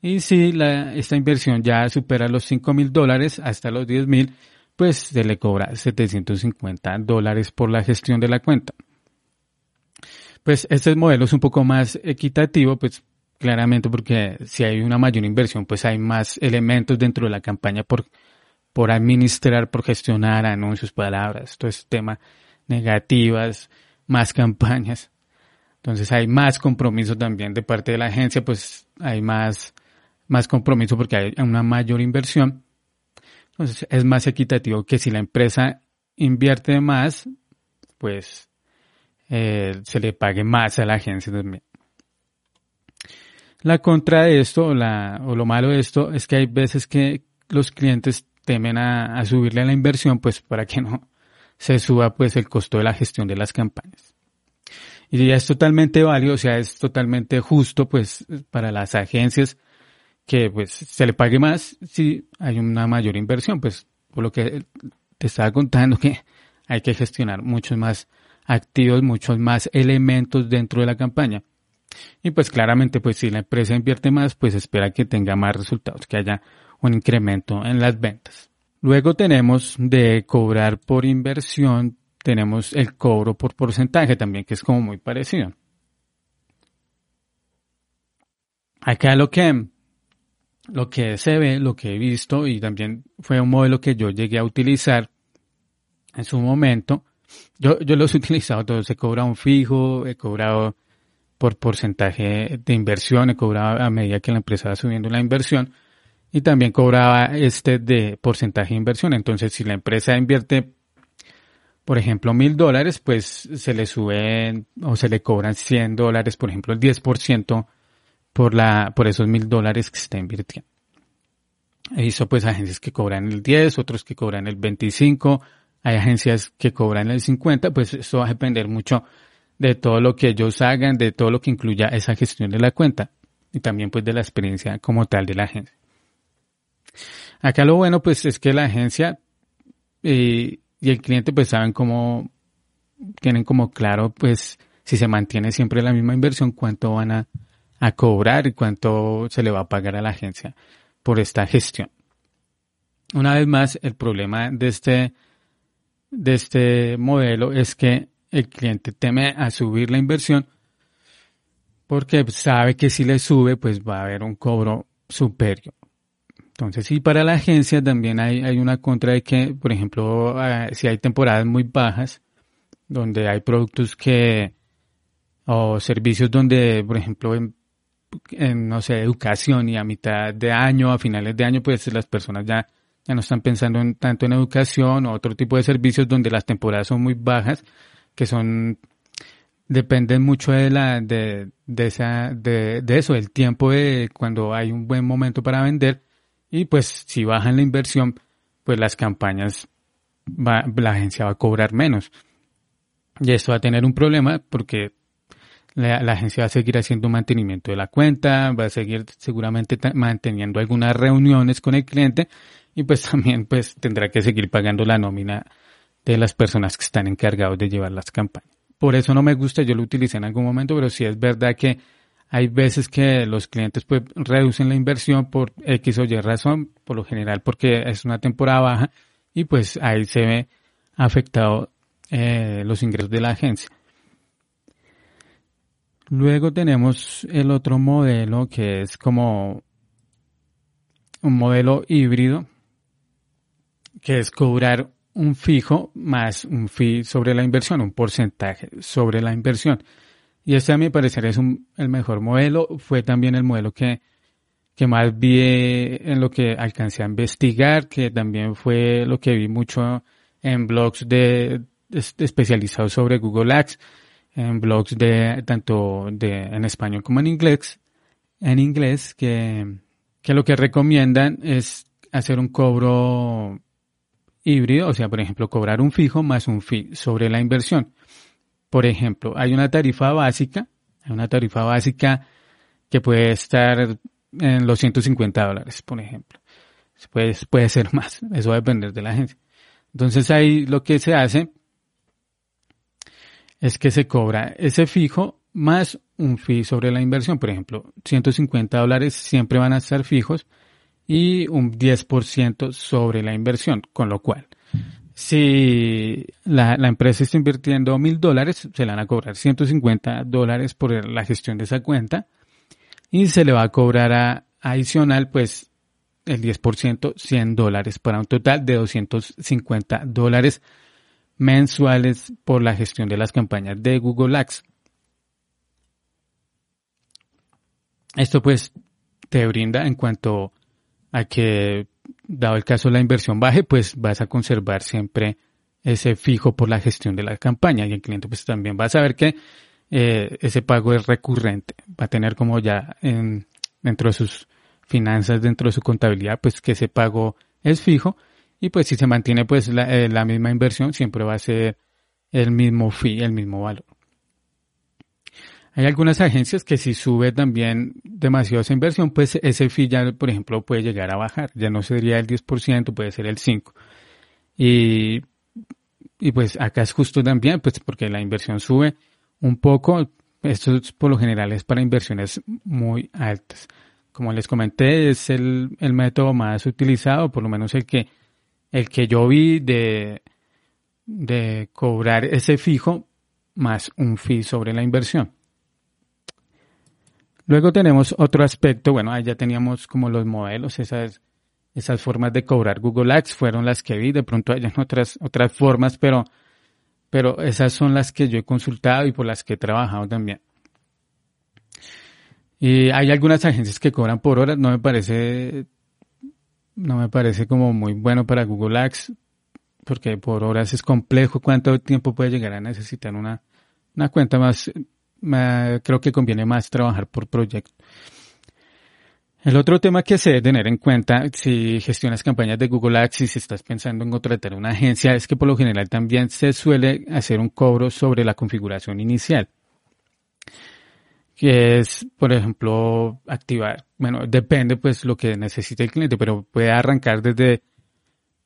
Y 0.00 0.20
si 0.20 0.52
la, 0.52 0.94
esta 0.94 1.14
inversión 1.14 1.62
ya 1.62 1.88
supera 1.90 2.26
los 2.26 2.44
5 2.44 2.72
mil 2.74 2.90
dólares 2.90 3.38
hasta 3.38 3.70
los 3.70 3.86
10 3.86 4.06
mil, 4.06 4.34
pues 4.74 4.96
se 4.96 5.22
le 5.22 5.38
cobra 5.38 5.76
750 5.76 6.98
dólares 7.00 7.52
por 7.52 7.70
la 7.70 7.84
gestión 7.84 8.18
de 8.18 8.28
la 8.28 8.40
cuenta. 8.40 8.72
Pues 10.42 10.66
este 10.70 10.96
modelo 10.96 11.26
es 11.26 11.32
un 11.34 11.40
poco 11.40 11.62
más 11.62 12.00
equitativo, 12.02 12.76
pues 12.76 13.04
claramente 13.38 13.90
porque 13.90 14.38
si 14.46 14.64
hay 14.64 14.80
una 14.80 14.96
mayor 14.96 15.24
inversión, 15.24 15.66
pues 15.66 15.84
hay 15.84 15.98
más 15.98 16.38
elementos 16.38 16.98
dentro 16.98 17.26
de 17.26 17.30
la 17.30 17.40
campaña 17.40 17.84
por, 17.84 18.06
por 18.72 18.90
administrar, 18.90 19.70
por 19.70 19.84
gestionar 19.84 20.46
anuncios, 20.46 20.92
palabras, 20.92 21.58
todo 21.58 21.68
ese 21.68 21.84
tema 21.88 22.18
negativas, 22.66 23.70
más 24.06 24.32
campañas. 24.34 25.10
Entonces 25.76 26.12
hay 26.12 26.28
más 26.28 26.58
compromiso 26.58 27.16
también 27.16 27.54
de 27.54 27.62
parte 27.62 27.92
de 27.92 27.98
la 27.98 28.06
agencia, 28.06 28.44
pues 28.44 28.86
hay 29.00 29.20
más, 29.20 29.74
más 30.28 30.46
compromiso 30.46 30.96
porque 30.96 31.16
hay 31.16 31.34
una 31.38 31.62
mayor 31.62 32.00
inversión. 32.00 32.62
Entonces 33.50 33.86
es 33.90 34.04
más 34.04 34.26
equitativo 34.26 34.84
que 34.84 34.98
si 34.98 35.10
la 35.10 35.18
empresa 35.18 35.82
invierte 36.16 36.80
más, 36.80 37.28
pues 37.98 38.48
eh, 39.28 39.80
se 39.82 39.98
le 39.98 40.12
pague 40.12 40.44
más 40.44 40.78
a 40.78 40.84
la 40.84 40.94
agencia 40.94 41.32
también. 41.32 41.62
La 43.62 43.78
contra 43.78 44.24
de 44.24 44.40
esto, 44.40 44.66
o, 44.66 44.74
la, 44.74 45.20
o 45.24 45.34
lo 45.36 45.46
malo 45.46 45.68
de 45.68 45.78
esto, 45.78 46.12
es 46.12 46.26
que 46.26 46.36
hay 46.36 46.46
veces 46.46 46.86
que 46.86 47.24
los 47.48 47.70
clientes 47.70 48.26
temen 48.44 48.76
a, 48.76 49.18
a 49.18 49.24
subirle 49.24 49.64
la 49.64 49.72
inversión, 49.72 50.18
pues 50.18 50.40
para 50.40 50.66
que 50.66 50.80
no 50.80 51.08
se 51.62 51.78
suba 51.78 52.16
pues 52.16 52.34
el 52.34 52.48
costo 52.48 52.78
de 52.78 52.84
la 52.84 52.92
gestión 52.92 53.28
de 53.28 53.36
las 53.36 53.52
campañas. 53.52 54.16
Y 55.08 55.28
ya 55.28 55.36
es 55.36 55.46
totalmente 55.46 56.02
válido, 56.02 56.34
o 56.34 56.36
sea, 56.36 56.58
es 56.58 56.76
totalmente 56.76 57.38
justo 57.38 57.88
pues 57.88 58.26
para 58.50 58.72
las 58.72 58.96
agencias 58.96 59.56
que 60.26 60.50
pues 60.50 60.72
se 60.72 61.06
le 61.06 61.12
pague 61.12 61.38
más 61.38 61.76
si 61.86 62.28
hay 62.40 62.58
una 62.58 62.88
mayor 62.88 63.16
inversión, 63.16 63.60
pues 63.60 63.86
por 64.10 64.24
lo 64.24 64.32
que 64.32 64.64
te 65.18 65.28
estaba 65.28 65.52
contando 65.52 65.98
que 65.98 66.24
hay 66.66 66.80
que 66.80 66.94
gestionar 66.94 67.42
muchos 67.42 67.78
más 67.78 68.08
activos, 68.44 69.00
muchos 69.04 69.38
más 69.38 69.70
elementos 69.72 70.50
dentro 70.50 70.80
de 70.80 70.86
la 70.86 70.96
campaña. 70.96 71.44
Y 72.24 72.32
pues 72.32 72.50
claramente, 72.50 72.98
pues 72.98 73.18
si 73.18 73.30
la 73.30 73.38
empresa 73.38 73.76
invierte 73.76 74.10
más, 74.10 74.34
pues 74.34 74.56
espera 74.56 74.90
que 74.90 75.04
tenga 75.04 75.36
más 75.36 75.54
resultados, 75.54 76.08
que 76.08 76.16
haya 76.16 76.42
un 76.80 76.94
incremento 76.94 77.64
en 77.64 77.78
las 77.78 78.00
ventas. 78.00 78.51
Luego 78.82 79.14
tenemos 79.14 79.76
de 79.78 80.24
cobrar 80.26 80.78
por 80.78 81.04
inversión, 81.04 81.96
tenemos 82.22 82.72
el 82.72 82.96
cobro 82.96 83.34
por 83.34 83.54
porcentaje 83.54 84.16
también, 84.16 84.44
que 84.44 84.54
es 84.54 84.62
como 84.62 84.80
muy 84.80 84.98
parecido. 84.98 85.52
Acá 88.80 89.14
lo 89.14 89.30
que, 89.30 89.66
lo 90.66 90.90
que 90.90 91.16
se 91.16 91.38
ve, 91.38 91.60
lo 91.60 91.76
que 91.76 91.94
he 91.94 91.98
visto, 91.98 92.48
y 92.48 92.58
también 92.58 93.04
fue 93.20 93.40
un 93.40 93.50
modelo 93.50 93.80
que 93.80 93.94
yo 93.94 94.10
llegué 94.10 94.38
a 94.38 94.44
utilizar 94.44 95.08
en 96.16 96.24
su 96.24 96.40
momento. 96.40 97.04
Yo, 97.60 97.78
yo 97.78 97.94
los 97.94 98.12
he 98.16 98.18
utilizado 98.18 98.64
todos, 98.66 98.90
he 98.90 98.96
cobrado 98.96 99.28
un 99.28 99.36
fijo, 99.36 100.08
he 100.08 100.16
cobrado 100.16 100.76
por 101.38 101.56
porcentaje 101.56 102.58
de 102.64 102.74
inversión, 102.74 103.30
he 103.30 103.36
cobrado 103.36 103.80
a 103.80 103.90
medida 103.90 104.18
que 104.18 104.32
la 104.32 104.38
empresa 104.38 104.70
va 104.70 104.76
subiendo 104.76 105.08
la 105.08 105.20
inversión 105.20 105.72
y 106.32 106.40
también 106.40 106.72
cobraba 106.72 107.26
este 107.26 107.78
de 107.78 108.16
porcentaje 108.16 108.70
de 108.70 108.78
inversión. 108.78 109.12
Entonces, 109.12 109.52
si 109.52 109.64
la 109.64 109.74
empresa 109.74 110.16
invierte, 110.16 110.72
por 111.84 111.98
ejemplo, 111.98 112.32
mil 112.32 112.56
dólares, 112.56 112.98
pues 113.00 113.26
se 113.54 113.74
le 113.74 113.84
suben 113.84 114.66
o 114.82 114.96
se 114.96 115.10
le 115.10 115.20
cobran 115.20 115.54
100 115.54 115.94
dólares, 115.94 116.38
por 116.38 116.48
ejemplo, 116.48 116.72
el 116.72 116.80
10% 116.80 117.66
por 118.32 118.54
la, 118.54 118.92
por 118.96 119.06
esos 119.08 119.28
mil 119.28 119.48
dólares 119.48 119.90
que 119.90 119.98
se 119.98 120.04
está 120.04 120.18
invirtiendo. 120.18 120.68
Hizo 121.96 122.26
pues 122.26 122.46
agencias 122.46 122.80
que 122.80 122.92
cobran 122.92 123.30
el 123.30 123.42
10, 123.42 123.78
otros 123.78 124.02
que 124.02 124.14
cobran 124.14 124.46
el 124.46 124.56
25, 124.56 125.42
hay 125.82 125.96
agencias 125.96 126.50
que 126.56 126.72
cobran 126.72 127.10
el 127.10 127.20
50, 127.20 127.72
pues 127.72 127.92
eso 127.92 128.18
va 128.18 128.24
a 128.24 128.28
depender 128.28 128.68
mucho 128.68 129.04
de 129.58 129.74
todo 129.74 130.00
lo 130.00 130.16
que 130.16 130.28
ellos 130.28 130.62
hagan, 130.62 130.96
de 130.96 131.12
todo 131.12 131.30
lo 131.30 131.40
que 131.42 131.50
incluya 131.50 131.88
esa 131.88 132.16
gestión 132.16 132.48
de 132.50 132.58
la 132.58 132.70
cuenta 132.70 133.10
y 133.52 133.60
también 133.60 133.90
pues 133.90 134.02
de 134.04 134.14
la 134.14 134.20
experiencia 134.20 134.78
como 134.78 135.04
tal 135.04 135.26
de 135.26 135.34
la 135.34 135.44
agencia. 135.44 135.81
Acá 137.40 137.64
lo 137.64 137.76
bueno 137.76 138.02
pues 138.02 138.24
es 138.24 138.38
que 138.38 138.52
la 138.52 138.64
agencia 138.64 139.18
eh, 140.02 140.58
y 140.80 140.90
el 140.90 141.00
cliente 141.00 141.32
pues 141.32 141.48
saben 141.48 141.72
cómo, 141.72 142.30
tienen 143.20 143.44
como 143.44 143.70
claro 143.70 144.10
pues 144.10 144.58
si 144.84 144.96
se 144.96 145.08
mantiene 145.08 145.52
siempre 145.52 145.82
la 145.82 145.92
misma 145.92 146.14
inversión, 146.14 146.52
cuánto 146.52 146.94
van 146.94 147.12
a, 147.12 147.28
a 147.80 147.92
cobrar 147.92 148.46
y 148.46 148.52
cuánto 148.52 149.26
se 149.30 149.42
le 149.42 149.50
va 149.50 149.60
a 149.60 149.68
pagar 149.68 149.96
a 149.96 150.02
la 150.02 150.10
agencia 150.10 150.54
por 151.02 151.18
esta 151.18 151.46
gestión. 151.46 151.90
Una 153.14 153.34
vez 153.34 153.46
más, 153.46 153.78
el 153.82 153.94
problema 153.94 154.50
de 154.50 154.68
este, 154.68 155.12
de 156.10 156.34
este 156.34 156.96
modelo 156.96 157.52
es 157.52 157.74
que 157.74 158.08
el 158.30 158.48
cliente 158.48 158.92
teme 158.92 159.34
a 159.36 159.50
subir 159.50 159.90
la 159.90 159.98
inversión 159.98 160.46
porque 161.86 162.24
sabe 162.28 162.74
que 162.74 162.88
si 162.88 163.04
le 163.04 163.18
sube, 163.18 163.56
pues 163.56 163.82
va 163.82 163.98
a 163.98 164.04
haber 164.04 164.22
un 164.22 164.34
cobro 164.36 164.86
superior. 165.08 165.74
Entonces, 166.52 166.86
sí, 166.86 167.00
para 167.00 167.24
la 167.24 167.34
agencia 167.34 167.82
también 167.82 168.20
hay, 168.20 168.42
hay 168.42 168.58
una 168.58 168.76
contra 168.76 169.12
de 169.14 169.22
que, 169.22 169.54
por 169.54 169.72
ejemplo, 169.72 170.38
ah, 170.38 170.68
si 170.72 170.86
hay 170.86 170.98
temporadas 170.98 171.46
muy 171.46 171.62
bajas, 171.64 172.20
donde 172.88 173.28
hay 173.28 173.40
productos 173.40 173.96
que, 173.96 174.54
o 175.46 175.80
servicios 175.80 176.30
donde, 176.30 176.84
por 176.84 176.96
ejemplo, 176.98 177.34
en, 178.30 178.68
no 178.68 178.82
sé, 178.82 179.00
educación 179.00 179.68
y 179.68 179.76
a 179.78 179.84
mitad 179.84 180.34
de 180.34 180.52
año, 180.52 180.92
a 180.92 180.98
finales 180.98 181.36
de 181.36 181.44
año, 181.44 181.62
pues 181.62 181.92
las 181.92 182.06
personas 182.06 182.44
ya, 182.44 182.66
ya 183.06 183.14
no 183.14 183.20
están 183.20 183.40
pensando 183.40 183.80
en, 183.80 183.94
tanto 183.94 184.26
en 184.26 184.34
educación 184.34 185.06
o 185.06 185.12
otro 185.12 185.34
tipo 185.34 185.56
de 185.56 185.62
servicios 185.62 186.06
donde 186.06 186.30
las 186.30 186.44
temporadas 186.44 186.88
son 186.88 187.02
muy 187.02 187.14
bajas, 187.14 187.64
que 188.14 188.26
son, 188.26 188.78
dependen 189.68 190.22
mucho 190.22 190.52
de 190.52 190.70
la, 190.70 191.00
de, 191.00 191.50
de 191.66 191.86
esa, 191.86 192.32
de, 192.34 192.82
de 192.82 192.98
eso, 192.98 193.14
el 193.14 193.30
tiempo 193.30 193.70
de 193.70 194.10
cuando 194.12 194.54
hay 194.54 194.70
un 194.70 194.86
buen 194.86 195.06
momento 195.06 195.42
para 195.42 195.62
vender 195.62 196.02
y 196.52 196.66
pues 196.66 197.04
si 197.06 197.24
bajan 197.24 197.56
la 197.56 197.62
inversión, 197.62 198.20
pues 198.62 198.78
las 198.78 198.94
campañas, 198.94 199.68
va, 200.28 200.62
la 200.76 200.90
agencia 200.90 201.24
va 201.24 201.32
a 201.32 201.36
cobrar 201.36 201.72
menos. 201.72 202.12
Y 203.20 203.32
esto 203.32 203.52
va 203.52 203.56
a 203.56 203.60
tener 203.60 203.86
un 203.86 203.94
problema 203.94 204.38
porque 204.38 204.92
la, 205.72 205.96
agencia 206.12 206.42
va 206.42 206.46
a 206.46 206.50
seguir 206.50 206.76
haciendo 206.76 207.08
mantenimiento 207.08 207.70
de 207.70 207.78
la 207.78 207.86
cuenta, 207.86 208.52
va 208.52 208.66
a 208.66 208.68
seguir 208.68 209.06
seguramente 209.16 209.78
manteniendo 209.94 210.60
algunas 210.60 210.94
reuniones 210.94 211.62
con 211.62 211.74
el 211.74 211.86
cliente 211.86 212.28
y 212.74 212.82
pues 212.82 213.02
también 213.10 213.46
pues 213.46 213.74
tendrá 213.76 214.10
que 214.10 214.20
seguir 214.20 214.50
pagando 214.50 214.84
la 214.84 214.98
nómina 214.98 215.46
de 216.04 216.18
las 216.18 216.34
personas 216.34 216.76
que 216.76 216.84
están 216.84 217.06
encargados 217.06 217.56
de 217.56 217.70
llevar 217.70 217.92
las 217.92 218.10
campañas. 218.10 218.50
Por 218.76 218.94
eso 218.94 219.14
no 219.14 219.22
me 219.22 219.32
gusta, 219.32 219.62
yo 219.62 219.74
lo 219.74 219.84
utilicé 219.84 220.18
en 220.18 220.24
algún 220.24 220.44
momento, 220.44 220.74
pero 220.74 220.90
sí 220.90 221.06
es 221.06 221.18
verdad 221.18 221.56
que 221.56 221.78
hay 222.34 222.48
veces 222.48 222.88
que 222.88 223.26
los 223.26 223.46
clientes 223.46 223.84
pues 223.84 224.04
reducen 224.14 224.70
la 224.70 224.74
inversión 224.74 225.28
por 225.28 225.52
X 225.66 225.98
o 225.98 226.04
Y 226.04 226.18
razón, 226.22 226.70
por 226.82 226.96
lo 226.96 227.04
general 227.04 227.42
porque 227.42 227.82
es 227.82 228.06
una 228.06 228.20
temporada 228.20 228.60
baja 228.60 228.90
y 229.34 229.44
pues 229.44 229.78
ahí 229.82 230.06
se 230.06 230.20
ve 230.22 230.48
afectado 230.96 231.70
eh, 232.10 232.62
los 232.64 232.82
ingresos 232.82 233.10
de 233.10 233.20
la 233.20 233.32
agencia. 233.32 233.68
Luego 236.08 236.54
tenemos 236.54 237.26
el 237.30 237.50
otro 237.50 237.78
modelo 237.78 238.48
que 238.48 238.80
es 238.80 238.96
como 238.96 239.62
un 241.20 241.34
modelo 241.34 241.82
híbrido, 241.86 242.46
que 244.00 244.20
es 244.20 244.30
cobrar 244.30 244.88
un 245.12 245.34
fijo 245.34 245.90
más 245.94 246.46
un 246.46 246.68
fee 246.68 247.04
sobre 247.04 247.34
la 247.34 247.44
inversión, 247.44 247.82
un 247.82 247.92
porcentaje 247.92 248.70
sobre 248.80 249.20
la 249.20 249.34
inversión. 249.34 249.82
Y 250.44 250.54
este 250.54 250.72
a 250.72 250.78
mi 250.78 250.90
parecer 250.90 251.26
es 251.26 251.36
un, 251.36 251.68
el 251.76 251.88
mejor 251.88 252.20
modelo. 252.20 252.66
Fue 252.78 253.02
también 253.02 253.34
el 253.34 253.44
modelo 253.44 253.72
que, 253.72 254.00
que 254.74 254.86
más 254.86 255.18
vi 255.18 255.40
en 255.40 256.20
lo 256.20 256.30
que 256.30 256.52
alcancé 256.52 257.02
a 257.02 257.06
investigar, 257.06 257.88
que 257.88 258.10
también 258.10 258.54
fue 258.54 259.06
lo 259.06 259.20
que 259.20 259.34
vi 259.34 259.48
mucho 259.48 260.02
en 260.42 260.66
blogs 260.66 261.08
de, 261.08 261.62
especializados 261.90 262.92
sobre 262.92 263.18
Google 263.18 263.54
Ads, 263.54 263.78
en 264.34 264.60
blogs 264.60 264.96
de 264.96 265.42
tanto 265.46 266.08
de 266.10 266.44
en 266.44 266.64
español 266.64 267.02
como 267.02 267.20
en 267.20 267.26
inglés, 267.26 267.78
en 268.40 268.58
inglés 268.58 269.14
que, 269.14 269.78
que 270.20 270.34
lo 270.34 270.44
que 270.44 270.56
recomiendan 270.56 271.38
es 271.42 271.86
hacer 272.10 272.38
un 272.38 272.48
cobro 272.48 273.60
híbrido, 274.44 274.88
o 274.88 274.94
sea, 274.94 275.08
por 275.08 275.20
ejemplo, 275.20 275.48
cobrar 275.48 275.80
un 275.80 275.92
fijo 275.92 276.22
más 276.22 276.48
un 276.48 276.60
fee 276.60 276.94
sobre 276.94 277.30
la 277.30 277.40
inversión. 277.40 277.94
Por 278.72 278.86
ejemplo, 278.86 279.34
hay 279.36 279.52
una 279.52 279.70
tarifa 279.70 280.14
básica, 280.14 280.66
hay 281.02 281.12
una 281.12 281.28
tarifa 281.28 281.62
básica 281.62 282.26
que 282.88 283.02
puede 283.02 283.32
estar 283.32 283.98
en 284.40 284.66
los 284.66 284.78
150 284.78 285.44
dólares, 285.46 285.82
por 285.82 286.00
ejemplo. 286.00 286.40
Puede, 287.10 287.36
puede 287.50 287.68
ser 287.68 287.92
más, 287.92 288.22
eso 288.32 288.48
va 288.48 288.54
a 288.56 288.60
depender 288.60 288.94
de 288.94 289.02
la 289.02 289.10
agencia. 289.10 289.36
Entonces 289.92 290.30
ahí 290.30 290.64
lo 290.64 290.82
que 290.82 290.98
se 290.98 291.12
hace 291.12 291.52
es 293.60 293.76
que 293.76 293.90
se 293.90 294.06
cobra 294.06 294.54
ese 294.56 294.86
fijo 294.86 295.42
más 295.52 296.00
un 296.16 296.38
fee 296.38 296.64
sobre 296.64 296.90
la 296.90 297.02
inversión. 297.02 297.38
Por 297.38 297.50
ejemplo, 297.50 297.92
150 298.06 298.78
dólares 298.78 299.12
siempre 299.12 299.58
van 299.58 299.74
a 299.74 299.76
estar 299.76 300.02
fijos 300.02 300.46
y 301.06 301.46
un 301.48 301.78
10% 301.78 302.72
sobre 302.72 303.22
la 303.22 303.34
inversión, 303.34 303.82
con 303.92 304.08
lo 304.08 304.20
cual 304.20 304.48
si 305.14 306.26
la, 306.44 306.74
empresa 306.74 307.24
está 307.24 307.36
invirtiendo 307.36 307.98
mil 307.98 308.20
dólares, 308.20 308.68
se 308.72 308.86
le 308.86 308.92
van 308.92 309.00
a 309.00 309.06
cobrar 309.06 309.36
150 309.36 310.24
dólares 310.24 310.74
por 310.74 311.06
la 311.08 311.24
gestión 311.24 311.58
de 311.58 311.64
esa 311.64 311.80
cuenta 311.80 312.26
y 313.10 313.26
se 313.26 313.44
le 313.44 313.52
va 313.52 313.62
a 313.62 313.68
cobrar 313.68 314.44
adicional 314.60 315.30
pues 315.30 315.70
el 316.24 316.40
10%, 316.40 317.14
100 317.16 317.56
dólares, 317.56 317.98
para 317.98 318.18
un 318.18 318.26
total 318.26 318.64
de 318.64 318.74
250 318.74 320.02
dólares 320.06 320.62
mensuales 321.36 322.32
por 322.44 322.62
la 322.62 322.74
gestión 322.74 323.08
de 323.08 323.16
las 323.16 323.32
campañas 323.32 323.82
de 323.82 323.98
Google 323.98 324.38
Ads. 324.38 324.62
Esto 328.16 328.42
pues 328.42 328.72
te 329.28 329.46
brinda 329.46 329.86
en 329.86 329.94
cuanto 329.94 330.52
a 331.10 331.24
que, 331.24 331.88
dado 332.32 332.56
el 332.56 332.64
caso 332.64 332.90
la 332.90 333.00
inversión 333.00 333.38
baje, 333.38 333.62
pues 333.62 333.94
vas 333.96 334.20
a 334.20 334.26
conservar 334.26 334.82
siempre 334.82 335.36
ese 335.82 336.16
fijo 336.16 336.56
por 336.56 336.68
la 336.68 336.80
gestión 336.80 337.14
de 337.14 337.22
la 337.22 337.36
campaña 337.36 337.86
y 337.86 337.92
el 337.92 338.00
cliente 338.00 338.28
pues 338.28 338.44
también 338.44 338.76
va 338.80 338.86
a 338.86 338.88
saber 338.88 339.14
que 339.14 339.36
eh, 339.90 340.38
ese 340.40 340.62
pago 340.62 340.94
es 340.94 341.06
recurrente, 341.06 341.74
va 341.88 342.06
a 342.06 342.08
tener 342.08 342.34
como 342.34 342.58
ya 342.58 342.96
en, 343.02 343.46
dentro 343.82 344.08
de 344.08 344.14
sus 344.14 344.48
finanzas, 344.86 345.42
dentro 345.42 345.68
de 345.68 345.72
su 345.72 345.82
contabilidad, 345.82 346.40
pues 346.40 346.60
que 346.60 346.72
ese 346.72 346.88
pago 346.88 347.36
es 347.62 347.82
fijo 347.82 348.16
y 348.60 348.70
pues 348.70 348.86
si 348.86 348.96
se 348.96 349.06
mantiene 349.06 349.44
pues 349.44 349.68
la, 349.68 349.92
eh, 349.92 350.08
la 350.08 350.24
misma 350.24 350.50
inversión 350.50 350.92
siempre 350.94 351.24
va 351.24 351.34
a 351.34 351.38
ser 351.38 351.76
el 352.30 352.50
mismo 352.50 352.90
fee, 352.90 353.22
el 353.22 353.32
mismo 353.32 353.62
valor. 353.62 353.84
Hay 355.74 355.86
algunas 355.86 356.20
agencias 356.20 356.64
que 356.64 356.76
si 356.76 356.92
sube 356.92 357.32
también 357.32 357.94
demasiado 358.04 358.60
esa 358.60 358.74
inversión, 358.74 359.10
pues 359.10 359.36
ese 359.36 359.70
fee 359.70 359.88
ya, 359.88 360.12
por 360.12 360.28
ejemplo, 360.28 360.62
puede 360.62 360.82
llegar 360.82 361.12
a 361.12 361.16
bajar. 361.16 361.50
Ya 361.54 361.70
no 361.70 361.82
sería 361.82 362.18
el 362.18 362.26
10%, 362.26 362.92
puede 362.92 363.10
ser 363.10 363.26
el 363.26 363.36
5%. 363.36 363.72
Y, 364.56 365.22
y 366.20 366.32
pues 366.32 366.60
acá 366.60 366.82
es 366.82 366.92
justo 366.92 367.22
también, 367.22 367.60
pues 367.60 367.80
porque 367.80 368.10
la 368.10 368.20
inversión 368.20 368.60
sube 368.60 368.94
un 369.40 369.56
poco. 369.56 370.10
Esto 370.42 370.78
por 370.98 371.10
lo 371.10 371.18
general 371.18 371.52
es 371.52 371.64
para 371.64 371.80
inversiones 371.80 372.42
muy 372.64 373.08
altas. 373.14 373.66
Como 374.12 374.30
les 374.32 374.46
comenté, 374.46 375.08
es 375.08 375.30
el, 375.30 375.74
el 375.80 375.94
método 375.94 376.34
más 376.34 376.66
utilizado, 376.66 377.32
por 377.32 377.42
lo 377.42 377.48
menos 377.48 377.74
el 377.74 377.86
que, 377.86 378.08
el 378.70 378.90
que 378.90 379.06
yo 379.06 379.26
vi 379.26 379.58
de, 379.60 380.20
de 381.06 381.70
cobrar 381.72 382.26
ese 382.26 382.58
fijo 382.58 383.08
más 383.54 383.90
un 383.96 384.18
fee 384.18 384.42
sobre 384.42 384.74
la 384.74 384.82
inversión. 384.82 385.32
Luego 387.46 387.72
tenemos 387.72 388.14
otro 388.18 388.44
aspecto, 388.44 388.92
bueno, 388.92 389.12
ahí 389.12 389.24
ya 389.24 389.34
teníamos 389.34 389.86
como 389.86 390.08
los 390.08 390.24
modelos, 390.24 390.78
esas, 390.78 391.20
esas 391.74 392.00
formas 392.00 392.32
de 392.32 392.44
cobrar 392.44 392.80
Google 392.80 393.12
Ads 393.12 393.34
fueron 393.34 393.64
las 393.64 393.82
que 393.82 393.96
vi, 393.96 394.12
de 394.12 394.22
pronto 394.22 394.52
hay 394.52 394.62
otras, 394.76 395.18
otras 395.20 395.52
formas, 395.52 395.98
pero, 395.98 396.24
pero 397.10 397.40
esas 397.42 397.72
son 397.72 397.94
las 397.94 398.12
que 398.12 398.28
yo 398.28 398.38
he 398.38 398.44
consultado 398.44 399.06
y 399.06 399.12
por 399.12 399.26
las 399.26 399.42
que 399.42 399.54
he 399.54 399.56
trabajado 399.56 400.06
también. 400.06 400.40
Y 402.60 402.90
hay 402.90 403.10
algunas 403.10 403.44
agencias 403.44 403.80
que 403.80 403.90
cobran 403.90 404.20
por 404.20 404.38
horas, 404.38 404.56
no 404.56 404.70
me 404.70 404.78
parece, 404.78 405.66
no 406.76 406.96
me 406.96 407.08
parece 407.08 407.48
como 407.48 407.72
muy 407.72 407.92
bueno 407.92 408.24
para 408.24 408.44
Google 408.44 408.78
Ads, 408.78 409.12
porque 409.84 410.16
por 410.16 410.44
horas 410.44 410.72
es 410.72 410.80
complejo 410.80 411.40
cuánto 411.40 411.80
tiempo 411.80 412.14
puede 412.14 412.30
llegar 412.30 412.52
a 412.52 412.60
necesitar 412.60 413.16
una, 413.16 413.42
una 413.96 414.08
cuenta 414.10 414.38
más 414.38 414.70
creo 415.22 416.00
que 416.00 416.12
conviene 416.12 416.44
más 416.44 416.68
trabajar 416.68 417.06
por 417.06 417.26
proyecto. 417.28 417.72
El 419.44 419.56
otro 419.56 419.80
tema 419.80 420.04
que 420.04 420.18
se 420.18 420.30
debe 420.30 420.42
tener 420.42 420.68
en 420.68 420.76
cuenta 420.76 421.24
si 421.32 421.80
gestionas 421.80 422.22
campañas 422.22 422.58
de 422.58 422.68
Google 422.68 422.98
Ads 423.00 423.22
y 423.22 423.26
si 423.26 423.40
estás 423.40 423.64
pensando 423.64 424.04
en 424.04 424.10
contratar 424.10 424.54
una 424.54 424.70
agencia 424.70 425.14
es 425.14 425.26
que 425.26 425.34
por 425.34 425.48
lo 425.48 425.56
general 425.56 425.88
también 425.88 426.30
se 426.30 426.52
suele 426.52 427.04
hacer 427.10 427.40
un 427.40 427.48
cobro 427.48 427.90
sobre 427.90 428.24
la 428.24 428.34
configuración 428.34 429.00
inicial. 429.00 429.48
Que 431.34 431.80
es, 431.80 432.06
por 432.16 432.32
ejemplo, 432.32 433.20
activar, 433.26 433.84
bueno, 433.98 434.26
depende 434.28 434.76
pues 434.76 435.04
lo 435.04 435.16
que 435.16 435.36
necesite 435.36 435.82
el 435.82 435.90
cliente, 435.90 436.16
pero 436.16 436.44
puede 436.44 436.70
arrancar 436.70 437.20
desde, 437.20 437.62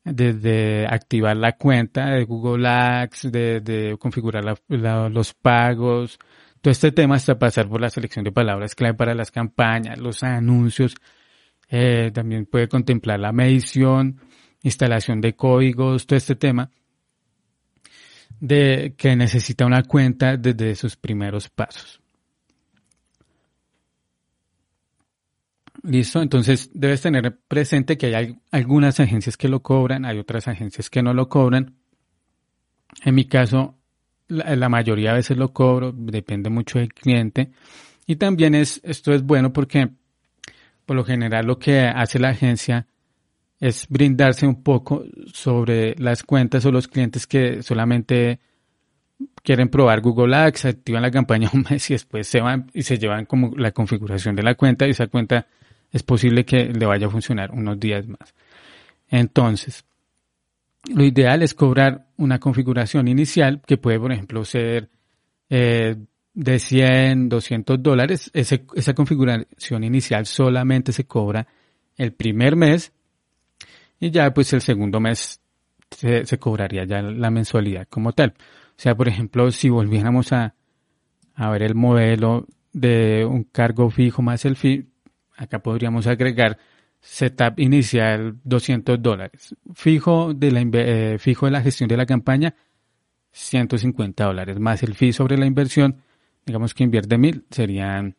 desde 0.02 0.86
activar 0.86 1.36
la 1.36 1.52
cuenta 1.58 2.06
de 2.06 2.24
Google 2.24 2.66
Ads, 2.66 3.30
de, 3.30 3.96
configurar 3.98 4.44
los 4.66 5.34
pagos, 5.34 6.18
todo 6.66 6.72
este 6.72 6.90
tema 6.90 7.14
hasta 7.14 7.38
pasar 7.38 7.68
por 7.68 7.80
la 7.80 7.90
selección 7.90 8.24
de 8.24 8.32
palabras 8.32 8.74
clave 8.74 8.94
para 8.94 9.14
las 9.14 9.30
campañas, 9.30 10.00
los 10.00 10.24
anuncios, 10.24 10.96
eh, 11.68 12.10
también 12.12 12.44
puede 12.44 12.66
contemplar 12.66 13.20
la 13.20 13.30
medición, 13.30 14.20
instalación 14.64 15.20
de 15.20 15.36
códigos, 15.36 16.08
todo 16.08 16.16
este 16.16 16.34
tema 16.34 16.68
de 18.40 18.96
que 18.98 19.14
necesita 19.14 19.64
una 19.64 19.84
cuenta 19.84 20.36
desde 20.36 20.74
sus 20.74 20.96
primeros 20.96 21.48
pasos. 21.48 22.00
Listo, 25.84 26.20
entonces 26.20 26.68
debes 26.74 27.00
tener 27.00 27.38
presente 27.46 27.96
que 27.96 28.16
hay 28.16 28.40
algunas 28.50 28.98
agencias 28.98 29.36
que 29.36 29.48
lo 29.48 29.62
cobran, 29.62 30.04
hay 30.04 30.18
otras 30.18 30.48
agencias 30.48 30.90
que 30.90 31.00
no 31.00 31.14
lo 31.14 31.28
cobran. 31.28 31.76
En 33.04 33.14
mi 33.14 33.26
caso, 33.26 33.78
la, 34.28 34.68
mayoría 34.68 35.10
de 35.10 35.16
veces 35.16 35.36
lo 35.36 35.52
cobro, 35.52 35.92
depende 35.92 36.50
mucho 36.50 36.78
del 36.78 36.92
cliente. 36.92 37.50
Y 38.06 38.16
también 38.16 38.54
es, 38.54 38.80
esto 38.84 39.12
es 39.12 39.22
bueno 39.22 39.52
porque 39.52 39.88
por 40.84 40.96
lo 40.96 41.04
general 41.04 41.46
lo 41.46 41.58
que 41.58 41.80
hace 41.80 42.18
la 42.18 42.30
agencia 42.30 42.86
es 43.58 43.86
brindarse 43.88 44.46
un 44.46 44.62
poco 44.62 45.04
sobre 45.32 45.94
las 45.98 46.22
cuentas 46.22 46.64
o 46.66 46.70
los 46.70 46.88
clientes 46.88 47.26
que 47.26 47.62
solamente 47.62 48.38
quieren 49.42 49.68
probar 49.68 50.00
Google 50.00 50.36
Ads, 50.36 50.66
activan 50.66 51.02
la 51.02 51.10
campaña 51.10 51.50
un 51.54 51.64
mes 51.68 51.90
y 51.90 51.94
después 51.94 52.26
se 52.28 52.40
van 52.40 52.70
y 52.74 52.82
se 52.82 52.98
llevan 52.98 53.26
como 53.26 53.56
la 53.56 53.72
configuración 53.72 54.36
de 54.36 54.42
la 54.42 54.54
cuenta 54.54 54.86
y 54.86 54.90
esa 54.90 55.06
cuenta 55.06 55.46
es 55.90 56.02
posible 56.02 56.44
que 56.44 56.66
le 56.66 56.86
vaya 56.86 57.06
a 57.06 57.10
funcionar 57.10 57.50
unos 57.52 57.78
días 57.80 58.06
más. 58.06 58.34
Entonces, 59.08 59.84
lo 60.94 61.04
ideal 61.04 61.42
es 61.42 61.54
cobrar 61.54 62.06
una 62.16 62.38
configuración 62.38 63.08
inicial 63.08 63.62
que 63.66 63.76
puede, 63.76 63.98
por 63.98 64.12
ejemplo, 64.12 64.44
ser 64.44 64.90
eh, 65.50 65.96
de 66.34 66.58
100, 66.58 67.28
200 67.28 67.82
dólares. 67.82 68.30
esa 68.32 68.94
configuración 68.94 69.84
inicial 69.84 70.26
solamente 70.26 70.92
se 70.92 71.06
cobra 71.06 71.46
el 71.96 72.12
primer 72.12 72.56
mes 72.56 72.92
y 73.98 74.10
ya 74.10 74.32
pues 74.32 74.52
el 74.52 74.60
segundo 74.60 75.00
mes 75.00 75.40
se, 75.90 76.38
cobraría 76.38 76.84
ya 76.84 77.00
la 77.00 77.30
mensualidad 77.30 77.86
como 77.88 78.12
tal. 78.12 78.34
O 78.70 78.78
sea, 78.78 78.94
por 78.94 79.08
ejemplo, 79.08 79.50
si 79.50 79.70
volviéramos 79.70 80.32
a, 80.32 80.54
a 81.34 81.50
ver 81.50 81.62
el 81.62 81.74
modelo 81.74 82.46
de 82.72 83.24
un 83.24 83.44
cargo 83.44 83.88
fijo 83.88 84.20
más 84.20 84.44
el 84.44 84.56
fee, 84.56 84.86
acá 85.36 85.60
podríamos 85.60 86.06
agregar 86.06 86.58
setup 87.00 87.58
inicial 87.58 88.36
200 88.44 89.00
dólares. 89.00 89.54
Fijo 89.74 90.34
de 90.34 90.50
la, 90.50 90.60
eh, 90.60 91.18
fijo 91.18 91.46
de 91.46 91.52
la 91.52 91.62
gestión 91.62 91.88
de 91.88 91.96
la 91.96 92.06
campaña 92.06 92.54
150 93.32 94.24
dólares. 94.24 94.58
Más 94.58 94.82
el 94.82 94.94
fee 94.94 95.12
sobre 95.12 95.36
la 95.36 95.46
inversión, 95.46 96.02
digamos 96.44 96.74
que 96.74 96.84
invierte 96.84 97.18
mil, 97.18 97.44
serían 97.50 98.16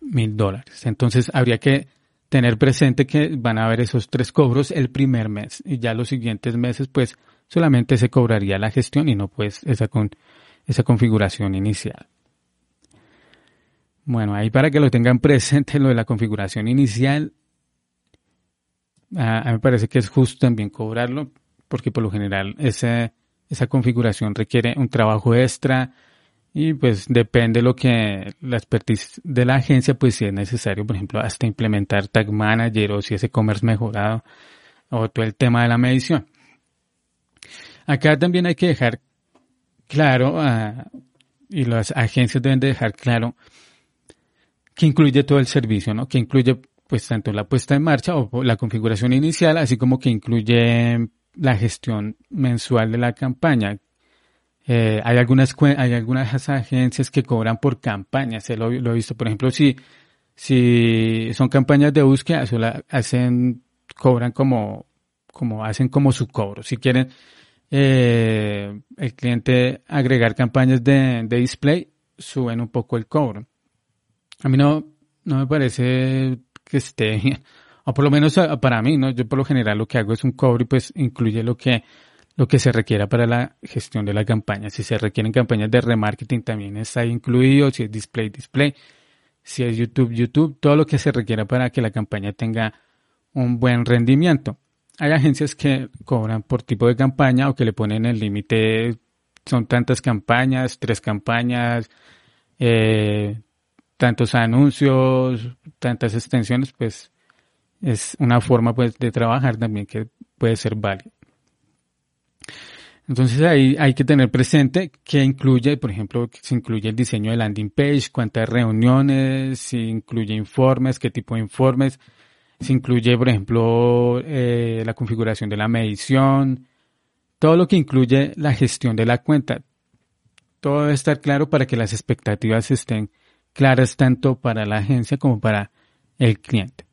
mil 0.00 0.36
dólares. 0.36 0.86
Entonces 0.86 1.30
habría 1.34 1.58
que 1.58 1.88
tener 2.28 2.58
presente 2.58 3.06
que 3.06 3.36
van 3.36 3.58
a 3.58 3.66
haber 3.66 3.80
esos 3.80 4.08
tres 4.08 4.32
cobros 4.32 4.70
el 4.70 4.90
primer 4.90 5.28
mes 5.28 5.62
y 5.64 5.78
ya 5.78 5.94
los 5.94 6.08
siguientes 6.08 6.56
meses 6.56 6.88
pues 6.88 7.16
solamente 7.48 7.96
se 7.96 8.10
cobraría 8.10 8.58
la 8.58 8.70
gestión 8.70 9.08
y 9.08 9.14
no 9.14 9.28
pues 9.28 9.62
esa, 9.64 9.88
con, 9.88 10.10
esa 10.66 10.82
configuración 10.82 11.54
inicial. 11.54 12.08
Bueno, 14.04 14.34
ahí 14.34 14.50
para 14.50 14.70
que 14.70 14.80
lo 14.80 14.90
tengan 14.90 15.18
presente 15.20 15.78
lo 15.78 15.88
de 15.88 15.94
la 15.94 16.04
configuración 16.04 16.68
inicial, 16.68 17.32
me 19.10 19.58
parece 19.60 19.88
que 19.88 19.98
es 19.98 20.08
justo 20.08 20.38
también 20.46 20.70
cobrarlo, 20.70 21.30
porque 21.68 21.90
por 21.90 22.02
lo 22.02 22.10
general 22.10 22.54
esa, 22.58 23.12
esa 23.48 23.66
configuración 23.66 24.34
requiere 24.34 24.74
un 24.76 24.88
trabajo 24.88 25.34
extra 25.34 25.92
y 26.52 26.72
pues 26.74 27.06
depende 27.08 27.58
de 27.58 27.64
lo 27.64 27.74
que 27.74 28.34
la 28.40 28.56
expertise 28.56 29.20
de 29.24 29.44
la 29.44 29.56
agencia, 29.56 29.94
pues 29.94 30.14
si 30.14 30.26
es 30.26 30.32
necesario, 30.32 30.86
por 30.86 30.94
ejemplo, 30.94 31.20
hasta 31.20 31.46
implementar 31.46 32.06
Tag 32.06 32.30
Manager 32.30 32.92
o 32.92 33.02
si 33.02 33.14
ese 33.14 33.26
e-commerce 33.26 33.66
mejorado 33.66 34.22
o 34.88 35.08
todo 35.08 35.24
el 35.24 35.34
tema 35.34 35.62
de 35.62 35.68
la 35.68 35.78
medición. 35.78 36.26
Acá 37.86 38.16
también 38.16 38.46
hay 38.46 38.54
que 38.54 38.68
dejar 38.68 39.00
claro, 39.88 40.40
ah, 40.40 40.86
y 41.48 41.64
las 41.64 41.90
agencias 41.90 42.42
deben 42.42 42.60
de 42.60 42.68
dejar 42.68 42.94
claro, 42.94 43.34
que 44.74 44.86
incluye 44.86 45.24
todo 45.24 45.38
el 45.40 45.46
servicio, 45.46 45.92
¿no? 45.92 46.06
Que 46.06 46.18
incluye 46.18 46.60
pues 46.94 47.08
tanto 47.08 47.32
la 47.32 47.48
puesta 47.48 47.74
en 47.74 47.82
marcha 47.82 48.14
o 48.14 48.44
la 48.44 48.54
configuración 48.54 49.12
inicial, 49.12 49.58
así 49.58 49.76
como 49.76 49.98
que 49.98 50.10
incluye 50.10 51.08
la 51.34 51.56
gestión 51.56 52.16
mensual 52.30 52.92
de 52.92 52.98
la 52.98 53.12
campaña. 53.14 53.78
Eh, 54.64 55.00
hay 55.02 55.16
algunas 55.16 55.56
hay 55.76 55.92
algunas 55.92 56.48
agencias 56.48 57.10
que 57.10 57.24
cobran 57.24 57.58
por 57.58 57.80
campañas, 57.80 58.48
lo, 58.50 58.70
lo, 58.70 58.92
he 58.92 58.94
visto, 58.94 59.16
por 59.16 59.26
ejemplo, 59.26 59.50
si 59.50 59.74
si 60.36 61.30
son 61.34 61.48
campañas 61.48 61.92
de 61.92 62.02
búsqueda, 62.02 62.44
hacen 62.88 63.64
cobran 63.96 64.30
como 64.30 64.86
como 65.32 65.64
hacen 65.64 65.88
como 65.88 66.12
su 66.12 66.28
cobro. 66.28 66.62
Si 66.62 66.76
quieren 66.76 67.08
eh, 67.72 68.80
el 68.96 69.14
cliente 69.14 69.82
agregar 69.88 70.36
campañas 70.36 70.84
de, 70.84 71.24
de 71.24 71.36
display, 71.38 71.90
suben 72.16 72.60
un 72.60 72.68
poco 72.68 72.96
el 72.96 73.08
cobro. 73.08 73.44
A 74.44 74.48
mí 74.48 74.56
no 74.56 74.94
no 75.24 75.38
me 75.38 75.46
parece 75.48 76.38
que 76.64 76.78
esté 76.78 77.20
o 77.84 77.94
por 77.94 78.04
lo 78.04 78.10
menos 78.10 78.38
para 78.60 78.82
mí, 78.82 78.96
¿no? 78.96 79.10
Yo 79.10 79.28
por 79.28 79.38
lo 79.38 79.44
general 79.44 79.78
lo 79.78 79.86
que 79.86 79.98
hago 79.98 80.12
es 80.12 80.24
un 80.24 80.32
cobro 80.32 80.62
y 80.62 80.66
pues 80.66 80.92
incluye 80.96 81.42
lo 81.42 81.56
que, 81.56 81.84
lo 82.36 82.48
que 82.48 82.58
se 82.58 82.72
requiera 82.72 83.08
para 83.08 83.26
la 83.26 83.56
gestión 83.62 84.04
de 84.04 84.14
la 84.14 84.24
campaña. 84.24 84.70
Si 84.70 84.82
se 84.82 84.98
requieren 84.98 85.32
campañas 85.32 85.70
de 85.70 85.80
remarketing 85.80 86.42
también 86.42 86.76
está 86.78 87.04
incluido, 87.04 87.70
si 87.70 87.84
es 87.84 87.90
display, 87.90 88.30
display, 88.30 88.74
si 89.42 89.62
es 89.64 89.76
YouTube, 89.76 90.12
YouTube, 90.12 90.58
todo 90.60 90.76
lo 90.76 90.86
que 90.86 90.98
se 90.98 91.12
requiera 91.12 91.44
para 91.44 91.70
que 91.70 91.82
la 91.82 91.90
campaña 91.90 92.32
tenga 92.32 92.72
un 93.34 93.60
buen 93.60 93.84
rendimiento. 93.84 94.58
Hay 94.98 95.12
agencias 95.12 95.54
que 95.54 95.88
cobran 96.04 96.42
por 96.42 96.62
tipo 96.62 96.86
de 96.86 96.96
campaña 96.96 97.48
o 97.50 97.54
que 97.54 97.64
le 97.64 97.72
ponen 97.72 98.06
el 98.06 98.18
límite, 98.18 98.96
son 99.44 99.66
tantas 99.66 100.00
campañas, 100.00 100.78
tres 100.78 101.00
campañas, 101.00 101.90
eh, 102.58 103.40
tantos 103.96 104.34
anuncios, 104.34 105.48
tantas 105.78 106.14
extensiones, 106.14 106.72
pues 106.72 107.12
es 107.80 108.16
una 108.18 108.40
forma 108.40 108.74
pues 108.74 108.98
de 108.98 109.12
trabajar 109.12 109.56
también 109.56 109.86
que 109.86 110.08
puede 110.38 110.56
ser 110.56 110.74
válida. 110.74 111.10
Entonces 113.06 113.42
ahí 113.42 113.76
hay 113.78 113.92
que 113.92 114.04
tener 114.04 114.30
presente 114.30 114.90
que 115.04 115.22
incluye, 115.22 115.76
por 115.76 115.90
ejemplo, 115.90 116.28
se 116.40 116.54
incluye 116.54 116.88
el 116.88 116.96
diseño 116.96 117.30
de 117.30 117.36
landing 117.36 117.70
page, 117.70 118.08
cuántas 118.10 118.48
reuniones, 118.48 119.58
si 119.58 119.90
incluye 119.90 120.34
informes, 120.34 120.98
qué 120.98 121.10
tipo 121.10 121.34
de 121.34 121.42
informes, 121.42 122.00
se 122.60 122.72
incluye, 122.72 123.16
por 123.18 123.28
ejemplo, 123.28 124.20
eh, 124.24 124.82
la 124.86 124.94
configuración 124.94 125.50
de 125.50 125.56
la 125.58 125.68
medición, 125.68 126.66
todo 127.38 127.56
lo 127.56 127.68
que 127.68 127.76
incluye 127.76 128.32
la 128.36 128.54
gestión 128.54 128.96
de 128.96 129.04
la 129.04 129.18
cuenta. 129.18 129.62
Todo 130.60 130.82
debe 130.82 130.94
estar 130.94 131.20
claro 131.20 131.50
para 131.50 131.66
que 131.66 131.76
las 131.76 131.92
expectativas 131.92 132.70
estén 132.70 133.10
claras 133.54 133.96
tanto 133.96 134.34
para 134.34 134.66
la 134.66 134.78
agencia 134.78 135.16
como 135.16 135.40
para 135.40 135.70
el 136.18 136.40
cliente. 136.40 136.84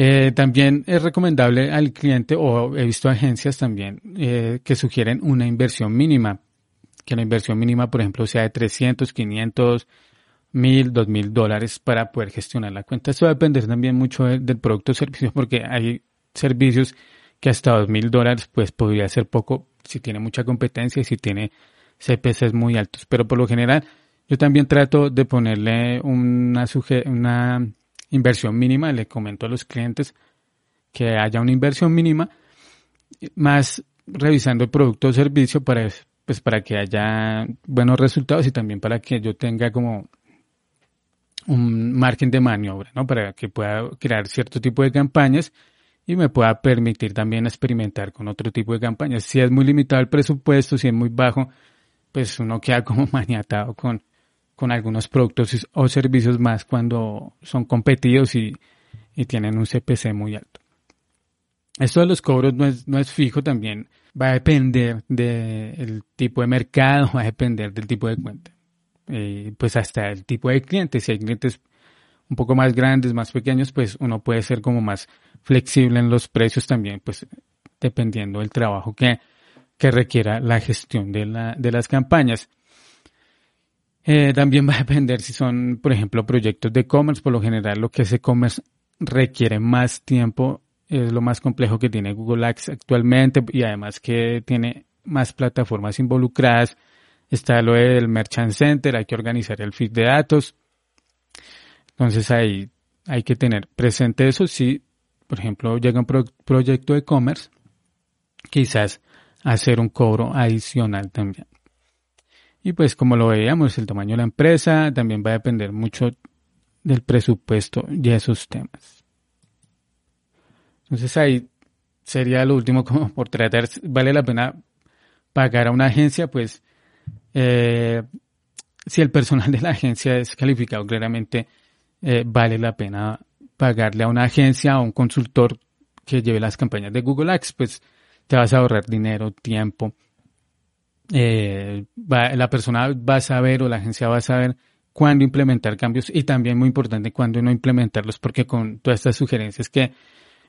Eh, 0.00 0.30
también 0.30 0.84
es 0.86 1.02
recomendable 1.02 1.72
al 1.72 1.92
cliente, 1.92 2.36
o 2.36 2.76
he 2.76 2.84
visto 2.84 3.08
agencias 3.08 3.58
también, 3.58 4.00
eh, 4.16 4.60
que 4.62 4.76
sugieren 4.76 5.18
una 5.22 5.44
inversión 5.44 5.96
mínima. 5.96 6.40
Que 7.04 7.16
la 7.16 7.22
inversión 7.22 7.58
mínima, 7.58 7.90
por 7.90 8.02
ejemplo, 8.02 8.24
sea 8.26 8.42
de 8.42 8.50
300, 8.50 9.12
500, 9.12 9.88
1000, 10.52 10.92
2000 10.92 11.32
dólares 11.32 11.78
para 11.80 12.12
poder 12.12 12.30
gestionar 12.30 12.70
la 12.70 12.84
cuenta. 12.84 13.10
Esto 13.10 13.26
va 13.26 13.32
a 13.32 13.34
depender 13.34 13.66
también 13.66 13.96
mucho 13.96 14.24
del 14.24 14.58
producto 14.58 14.92
o 14.92 14.94
servicio, 14.94 15.32
porque 15.32 15.62
hay 15.68 16.02
servicios 16.32 16.94
que 17.40 17.50
hasta 17.50 17.72
2000 17.72 18.10
dólares, 18.10 18.48
pues 18.52 18.70
podría 18.70 19.08
ser 19.08 19.26
poco 19.28 19.66
si 19.82 19.98
tiene 19.98 20.20
mucha 20.20 20.44
competencia 20.44 21.00
y 21.00 21.04
si 21.04 21.16
tiene 21.16 21.50
CPCs 21.98 22.52
muy 22.52 22.76
altos. 22.76 23.04
Pero 23.06 23.26
por 23.26 23.38
lo 23.38 23.48
general, 23.48 23.84
yo 24.28 24.36
también 24.36 24.66
trato 24.66 25.08
de 25.08 25.24
ponerle 25.24 26.00
una, 26.00 26.66
inversión 28.10 28.58
mínima, 28.58 28.92
le 28.92 29.06
comento 29.06 29.46
a 29.46 29.48
los 29.48 29.64
clientes 29.64 30.14
que 30.92 31.16
haya 31.16 31.40
una 31.40 31.52
inversión 31.52 31.94
mínima, 31.94 32.28
más 33.34 33.82
revisando 34.06 34.64
el 34.64 34.70
producto 34.70 35.08
o 35.08 35.12
servicio 35.12 35.62
para, 35.62 35.88
pues 36.24 36.40
para 36.40 36.60
que 36.62 36.76
haya 36.76 37.46
buenos 37.66 37.98
resultados 37.98 38.46
y 38.46 38.52
también 38.52 38.80
para 38.80 39.00
que 39.00 39.20
yo 39.20 39.34
tenga 39.34 39.70
como 39.70 40.08
un 41.46 41.92
margen 41.92 42.30
de 42.30 42.40
maniobra, 42.40 42.90
¿no? 42.94 43.06
Para 43.06 43.32
que 43.32 43.48
pueda 43.48 43.88
crear 43.98 44.28
cierto 44.28 44.60
tipo 44.60 44.82
de 44.82 44.92
campañas 44.92 45.52
y 46.06 46.16
me 46.16 46.28
pueda 46.28 46.60
permitir 46.60 47.14
también 47.14 47.46
experimentar 47.46 48.12
con 48.12 48.28
otro 48.28 48.52
tipo 48.52 48.74
de 48.74 48.80
campañas. 48.80 49.24
Si 49.24 49.40
es 49.40 49.50
muy 49.50 49.64
limitado 49.64 50.00
el 50.00 50.08
presupuesto, 50.08 50.76
si 50.76 50.88
es 50.88 50.94
muy 50.94 51.08
bajo, 51.08 51.48
pues 52.12 52.38
uno 52.40 52.60
queda 52.60 52.84
como 52.84 53.06
maniatado 53.12 53.74
con, 53.74 54.02
con 54.58 54.72
algunos 54.72 55.06
productos 55.06 55.68
o 55.72 55.86
servicios 55.86 56.40
más 56.40 56.64
cuando 56.64 57.36
son 57.42 57.64
competidos 57.64 58.34
y, 58.34 58.52
tienen 59.28 59.56
un 59.56 59.66
CPC 59.66 60.12
muy 60.12 60.34
alto. 60.34 60.60
Esto 61.78 62.00
de 62.00 62.06
los 62.06 62.20
cobros 62.20 62.54
no 62.54 62.66
es, 62.66 62.86
no 62.88 62.98
es 62.98 63.12
fijo 63.12 63.42
también, 63.42 63.88
va 64.20 64.30
a 64.30 64.32
depender 64.32 65.04
del 65.08 66.02
tipo 66.16 66.40
de 66.40 66.48
mercado, 66.48 67.08
va 67.14 67.20
a 67.20 67.24
depender 67.24 67.72
del 67.72 67.86
tipo 67.86 68.08
de 68.08 68.16
cuenta. 68.16 68.50
Eh, 69.06 69.52
pues 69.56 69.76
hasta 69.76 70.10
el 70.10 70.24
tipo 70.24 70.50
de 70.50 70.60
clientes, 70.60 71.04
si 71.04 71.12
hay 71.12 71.18
clientes 71.18 71.60
un 72.28 72.34
poco 72.34 72.56
más 72.56 72.74
grandes, 72.74 73.14
más 73.14 73.30
pequeños, 73.30 73.70
pues 73.70 73.96
uno 74.00 74.24
puede 74.24 74.42
ser 74.42 74.60
como 74.60 74.80
más 74.80 75.08
flexible 75.42 76.00
en 76.00 76.10
los 76.10 76.26
precios 76.26 76.66
también, 76.66 77.00
pues 77.02 77.26
dependiendo 77.80 78.40
del 78.40 78.50
trabajo 78.50 78.92
que, 78.92 79.20
que 79.76 79.92
requiera 79.92 80.40
la 80.40 80.58
gestión 80.58 81.12
de, 81.12 81.26
la, 81.26 81.54
de 81.56 81.70
las 81.70 81.86
campañas. 81.86 82.48
Eh, 84.10 84.32
también 84.32 84.66
va 84.66 84.74
a 84.74 84.78
depender 84.78 85.20
si 85.20 85.34
son, 85.34 85.80
por 85.82 85.92
ejemplo, 85.92 86.24
proyectos 86.24 86.72
de 86.72 86.80
e-commerce. 86.80 87.20
Por 87.20 87.30
lo 87.30 87.42
general, 87.42 87.78
lo 87.78 87.90
que 87.90 88.02
es 88.02 88.12
e-commerce 88.14 88.62
requiere 88.98 89.60
más 89.60 90.00
tiempo. 90.00 90.62
Es 90.88 91.12
lo 91.12 91.20
más 91.20 91.42
complejo 91.42 91.78
que 91.78 91.90
tiene 91.90 92.14
Google 92.14 92.46
Ads 92.46 92.70
actualmente 92.70 93.44
y 93.52 93.64
además 93.64 94.00
que 94.00 94.42
tiene 94.46 94.86
más 95.04 95.34
plataformas 95.34 95.98
involucradas. 95.98 96.78
Está 97.28 97.60
lo 97.60 97.74
del 97.74 98.08
Merchant 98.08 98.52
Center, 98.52 98.96
hay 98.96 99.04
que 99.04 99.14
organizar 99.14 99.60
el 99.60 99.74
feed 99.74 99.92
de 99.92 100.04
datos. 100.04 100.54
Entonces 101.90 102.30
ahí 102.30 102.70
hay 103.06 103.22
que 103.22 103.36
tener 103.36 103.68
presente 103.76 104.26
eso. 104.26 104.46
Si, 104.46 104.82
por 105.26 105.38
ejemplo, 105.38 105.76
llega 105.76 106.00
un 106.00 106.06
proyecto 106.46 106.94
de 106.94 107.00
e-commerce, 107.00 107.50
quizás 108.48 109.02
hacer 109.44 109.78
un 109.78 109.90
cobro 109.90 110.34
adicional 110.34 111.10
también. 111.10 111.46
Y 112.62 112.72
pues 112.72 112.96
como 112.96 113.16
lo 113.16 113.28
veíamos, 113.28 113.78
el 113.78 113.86
tamaño 113.86 114.12
de 114.12 114.18
la 114.18 114.22
empresa 114.24 114.92
también 114.92 115.22
va 115.24 115.30
a 115.30 115.34
depender 115.34 115.72
mucho 115.72 116.10
del 116.82 117.02
presupuesto 117.02 117.86
y 117.90 118.10
esos 118.10 118.48
temas. 118.48 119.04
Entonces 120.84 121.16
ahí 121.16 121.48
sería 122.02 122.44
lo 122.44 122.54
último 122.54 122.84
como 122.84 123.08
por 123.14 123.28
tratar, 123.28 123.68
vale 123.82 124.12
la 124.12 124.22
pena 124.22 124.54
pagar 125.32 125.68
a 125.68 125.70
una 125.70 125.86
agencia, 125.86 126.28
pues 126.28 126.62
eh, 127.34 128.02
si 128.86 129.02
el 129.02 129.10
personal 129.10 129.52
de 129.52 129.60
la 129.60 129.70
agencia 129.70 130.16
es 130.16 130.34
calificado 130.34 130.86
claramente, 130.86 131.46
eh, 132.00 132.24
vale 132.26 132.58
la 132.58 132.76
pena 132.76 133.20
pagarle 133.56 134.04
a 134.04 134.08
una 134.08 134.24
agencia 134.24 134.78
o 134.78 134.82
un 134.82 134.92
consultor 134.92 135.58
que 136.04 136.22
lleve 136.22 136.40
las 136.40 136.56
campañas 136.56 136.92
de 136.92 137.02
Google 137.02 137.32
Ads, 137.32 137.52
pues 137.52 137.82
te 138.26 138.36
vas 138.36 138.52
a 138.52 138.58
ahorrar 138.58 138.86
dinero, 138.86 139.30
tiempo 139.30 139.94
eh, 141.12 141.86
la 141.96 142.50
persona 142.50 142.88
va 142.92 143.16
a 143.16 143.20
saber 143.20 143.62
o 143.62 143.68
la 143.68 143.76
agencia 143.76 144.08
va 144.08 144.18
a 144.18 144.20
saber 144.20 144.56
cuándo 144.92 145.24
implementar 145.24 145.76
cambios 145.76 146.10
y 146.12 146.24
también 146.24 146.58
muy 146.58 146.66
importante 146.66 147.12
cuándo 147.12 147.40
no 147.40 147.50
implementarlos 147.50 148.18
porque 148.18 148.46
con 148.46 148.80
todas 148.80 149.00
estas 149.00 149.16
sugerencias 149.16 149.68
que, 149.68 149.92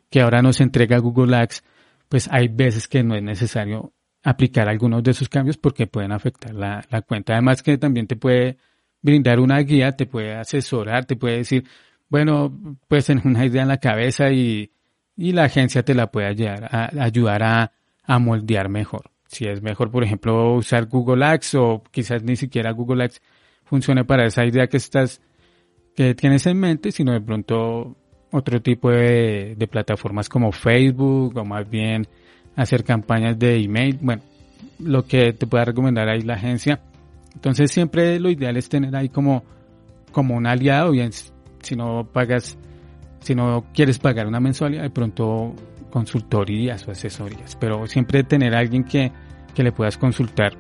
que 0.09 0.21
ahora 0.21 0.41
nos 0.41 0.59
entrega 0.59 0.97
Google 0.97 1.35
Ads, 1.37 1.63
pues 2.09 2.27
hay 2.31 2.47
veces 2.47 2.87
que 2.87 3.03
no 3.03 3.15
es 3.15 3.23
necesario 3.23 3.93
aplicar 4.23 4.67
algunos 4.67 5.03
de 5.03 5.11
esos 5.11 5.29
cambios 5.29 5.57
porque 5.57 5.87
pueden 5.87 6.11
afectar 6.11 6.53
la, 6.53 6.83
la 6.89 7.01
cuenta. 7.03 7.33
Además 7.33 7.61
que 7.61 7.77
también 7.77 8.07
te 8.07 8.15
puede 8.15 8.57
brindar 9.01 9.39
una 9.39 9.59
guía, 9.59 9.91
te 9.93 10.07
puede 10.07 10.35
asesorar, 10.35 11.05
te 11.05 11.15
puede 11.15 11.37
decir, 11.37 11.65
bueno, 12.09 12.77
pues 12.87 13.05
tener 13.05 13.25
una 13.27 13.45
idea 13.45 13.61
en 13.61 13.67
la 13.67 13.77
cabeza 13.77 14.31
y, 14.31 14.71
y 15.15 15.31
la 15.31 15.43
agencia 15.43 15.83
te 15.83 15.93
la 15.93 16.11
puede 16.11 16.27
ayudar 16.27 16.67
a, 16.75 17.03
ayudar 17.03 17.43
a, 17.43 17.71
a 18.03 18.19
moldear 18.19 18.67
mejor 18.67 19.11
si 19.29 19.45
es 19.45 19.61
mejor, 19.61 19.91
por 19.91 20.03
ejemplo, 20.03 20.55
usar 20.55 20.87
Google 20.87 21.23
Ads 21.23 21.55
o 21.55 21.83
quizás 21.91 22.23
ni 22.23 22.35
siquiera 22.35 22.71
Google 22.71 23.03
Ads 23.03 23.21
funcione 23.63 24.03
para 24.03 24.25
esa 24.25 24.43
idea 24.43 24.65
que 24.65 24.77
estás, 24.77 25.21
que 25.95 26.15
tienes 26.15 26.47
en 26.47 26.59
mente, 26.59 26.91
sino 26.91 27.13
de 27.13 27.21
pronto 27.21 27.95
otro 28.31 28.59
tipo 28.59 28.89
de, 28.89 29.55
plataformas 29.69 30.29
como 30.29 30.51
Facebook 30.51 31.37
o 31.37 31.45
más 31.45 31.69
bien 31.69 32.07
hacer 32.55 32.83
campañas 32.83 33.37
de 33.37 33.57
email. 33.57 33.99
Bueno, 34.01 34.23
lo 34.79 35.05
que 35.05 35.33
te 35.33 35.45
pueda 35.45 35.65
recomendar 35.65 36.09
ahí 36.09 36.21
la 36.21 36.33
agencia. 36.33 36.81
Entonces 37.35 37.71
siempre 37.71 38.19
lo 38.19 38.31
ideal 38.31 38.57
es 38.57 38.67
tener 38.67 38.95
ahí 38.95 39.09
como, 39.09 39.43
como 40.11 40.35
un 40.35 40.47
aliado, 40.47 40.89
bien, 40.89 41.11
si 41.11 41.75
no 41.75 42.03
pagas, 42.11 42.57
si 43.19 43.35
no 43.35 43.65
quieres 43.75 43.99
pagar 43.99 44.25
una 44.25 44.39
mensualidad, 44.39 44.81
de 44.81 44.89
pronto 44.89 45.53
consultorías 45.89 46.87
o 46.87 46.91
asesorías, 46.91 47.55
pero 47.55 47.87
siempre 47.87 48.23
tener 48.23 48.55
a 48.55 48.59
alguien 48.59 48.83
que, 48.83 49.11
que 49.53 49.63
le 49.63 49.71
puedas 49.71 49.97
consultar 49.97 50.53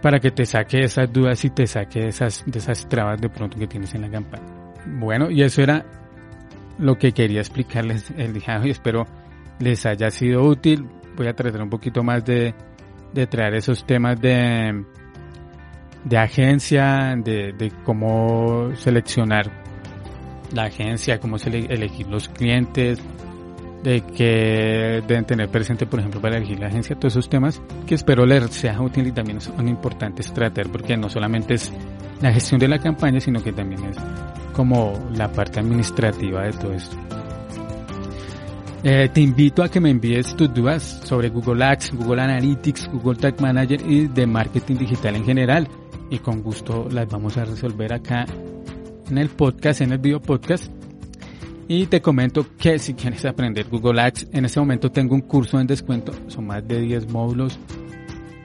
para 0.00 0.18
que 0.18 0.30
te 0.30 0.46
saque 0.46 0.80
esas 0.80 1.12
dudas 1.12 1.44
y 1.44 1.50
te 1.50 1.66
saque 1.66 2.08
esas, 2.08 2.42
de 2.46 2.58
esas 2.58 2.88
trabas 2.88 3.20
de 3.20 3.28
pronto 3.28 3.58
que 3.58 3.66
tienes 3.66 3.94
en 3.94 4.02
la 4.02 4.10
campaña. 4.10 4.46
Bueno, 4.86 5.30
y 5.30 5.42
eso 5.42 5.62
era 5.62 5.84
lo 6.78 6.96
que 6.96 7.12
quería 7.12 7.40
explicarles 7.40 8.10
el 8.16 8.32
día 8.32 8.54
de 8.54 8.60
hoy. 8.60 8.70
Espero 8.70 9.06
les 9.58 9.84
haya 9.86 10.10
sido 10.10 10.42
útil. 10.42 10.86
Voy 11.16 11.26
a 11.26 11.34
tratar 11.34 11.62
un 11.62 11.68
poquito 11.68 12.02
más 12.02 12.24
de, 12.24 12.54
de 13.12 13.26
traer 13.26 13.54
esos 13.54 13.84
temas 13.84 14.18
de, 14.20 14.84
de 16.04 16.18
agencia, 16.18 17.14
de, 17.16 17.52
de 17.52 17.70
cómo 17.84 18.70
seleccionar 18.74 19.50
la 20.52 20.64
agencia, 20.64 21.20
cómo 21.20 21.36
elegir 21.36 22.06
los 22.08 22.28
clientes, 22.28 23.00
de 23.82 24.02
que 24.02 25.02
deben 25.06 25.24
tener 25.24 25.48
presente, 25.48 25.86
por 25.86 26.00
ejemplo, 26.00 26.20
para 26.20 26.36
elegir 26.36 26.58
la 26.58 26.66
agencia, 26.66 26.96
todos 26.96 27.14
esos 27.14 27.28
temas 27.28 27.62
que 27.86 27.94
espero 27.94 28.26
les 28.26 28.50
sea 28.50 28.80
útil 28.80 29.06
y 29.06 29.12
también 29.12 29.40
son 29.40 29.68
importantes 29.68 30.32
tratar 30.32 30.68
porque 30.70 30.96
no 30.96 31.08
solamente 31.08 31.54
es 31.54 31.72
la 32.20 32.32
gestión 32.32 32.60
de 32.60 32.68
la 32.68 32.78
campaña, 32.78 33.20
sino 33.20 33.42
que 33.42 33.52
también 33.52 33.84
es 33.84 33.96
como 34.52 34.92
la 35.14 35.32
parte 35.32 35.60
administrativa 35.60 36.44
de 36.44 36.52
todo 36.52 36.72
esto. 36.72 36.96
Eh, 38.82 39.10
te 39.12 39.20
invito 39.20 39.62
a 39.62 39.68
que 39.68 39.78
me 39.78 39.90
envíes 39.90 40.34
tus 40.34 40.52
dudas 40.54 40.82
sobre 41.04 41.28
Google 41.28 41.62
Ads, 41.64 41.92
Google 41.94 42.22
Analytics, 42.22 42.88
Google 42.90 43.18
Tag 43.18 43.40
Manager 43.40 43.80
y 43.86 44.08
de 44.08 44.26
marketing 44.26 44.76
digital 44.76 45.16
en 45.16 45.24
general. 45.24 45.68
Y 46.08 46.18
con 46.18 46.42
gusto 46.42 46.88
las 46.90 47.06
vamos 47.08 47.36
a 47.36 47.44
resolver 47.44 47.92
acá 47.92 48.24
en 49.10 49.18
el 49.18 49.28
podcast, 49.28 49.82
en 49.82 49.92
el 49.92 49.98
video 49.98 50.20
podcast. 50.20 50.79
Y 51.72 51.86
te 51.86 52.02
comento 52.02 52.44
que 52.58 52.80
si 52.80 52.94
quieres 52.94 53.24
aprender 53.24 53.68
Google 53.68 54.00
Ads, 54.00 54.26
en 54.32 54.44
este 54.44 54.58
momento 54.58 54.90
tengo 54.90 55.14
un 55.14 55.20
curso 55.20 55.60
en 55.60 55.68
descuento, 55.68 56.12
son 56.26 56.48
más 56.48 56.66
de 56.66 56.80
10 56.80 57.08
módulos 57.12 57.60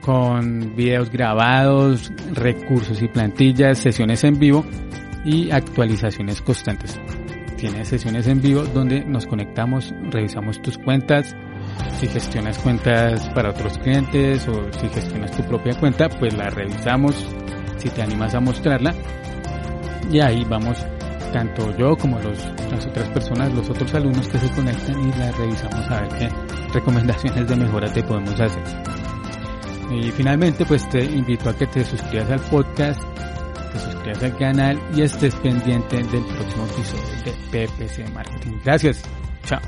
con 0.01 0.75
videos 0.75 1.09
grabados, 1.09 2.11
recursos 2.33 3.01
y 3.01 3.07
plantillas, 3.07 3.79
sesiones 3.79 4.23
en 4.23 4.38
vivo 4.38 4.63
y 5.25 5.49
actualizaciones 5.49 6.39
constantes. 6.43 6.99
Tiene 7.57 7.83
sesiones 7.83 8.27
en 8.27 8.43
vivo 8.43 8.61
donde 8.61 9.03
nos 9.03 9.25
conectamos, 9.25 9.91
revisamos 10.11 10.61
tus 10.61 10.77
cuentas, 10.77 11.35
si 11.99 12.05
gestionas 12.05 12.59
cuentas 12.59 13.27
para 13.29 13.49
otros 13.49 13.79
clientes 13.79 14.47
o 14.47 14.71
si 14.71 14.88
gestionas 14.89 15.35
tu 15.35 15.41
propia 15.45 15.73
cuenta, 15.79 16.09
pues 16.09 16.35
la 16.35 16.51
revisamos, 16.51 17.15
si 17.77 17.89
te 17.89 18.03
animas 18.03 18.35
a 18.35 18.39
mostrarla 18.39 18.93
y 20.11 20.19
ahí 20.19 20.45
vamos 20.47 20.85
tanto 21.36 21.69
yo 21.76 21.98
como 21.98 22.17
los, 22.19 22.38
las 22.71 22.86
otras 22.86 23.10
personas, 23.10 23.54
los 23.54 23.69
otros 23.69 23.93
alumnos 23.93 24.26
que 24.30 24.38
se 24.38 24.50
conectan 24.52 25.04
y 25.04 25.12
la 25.19 25.30
revisamos 25.34 25.91
a 25.91 26.00
ver 26.00 26.10
qué 26.17 26.30
recomendaciones 26.74 27.50
de 27.50 27.56
mejora 27.58 27.91
te 27.91 28.02
podemos 28.04 28.39
hacer. 28.39 28.63
Y 29.91 30.12
finalmente 30.12 30.65
pues 30.65 30.88
te 30.88 31.04
invito 31.04 31.50
a 31.50 31.58
que 31.58 31.67
te 31.67 31.84
suscribas 31.84 32.32
al 32.32 32.39
podcast 32.39 33.02
te 33.74 33.80
suscribas 33.80 34.24
al 34.24 34.38
canal 34.38 34.82
y 34.95 35.02
estés 35.02 35.36
pendiente 35.36 35.98
del 35.98 36.24
próximo 36.24 36.67
episodio 36.67 37.24
de 37.26 37.67
PPC 37.67 38.13
Marketing. 38.13 38.54
Gracias. 38.63 39.04
Chao. 39.43 39.60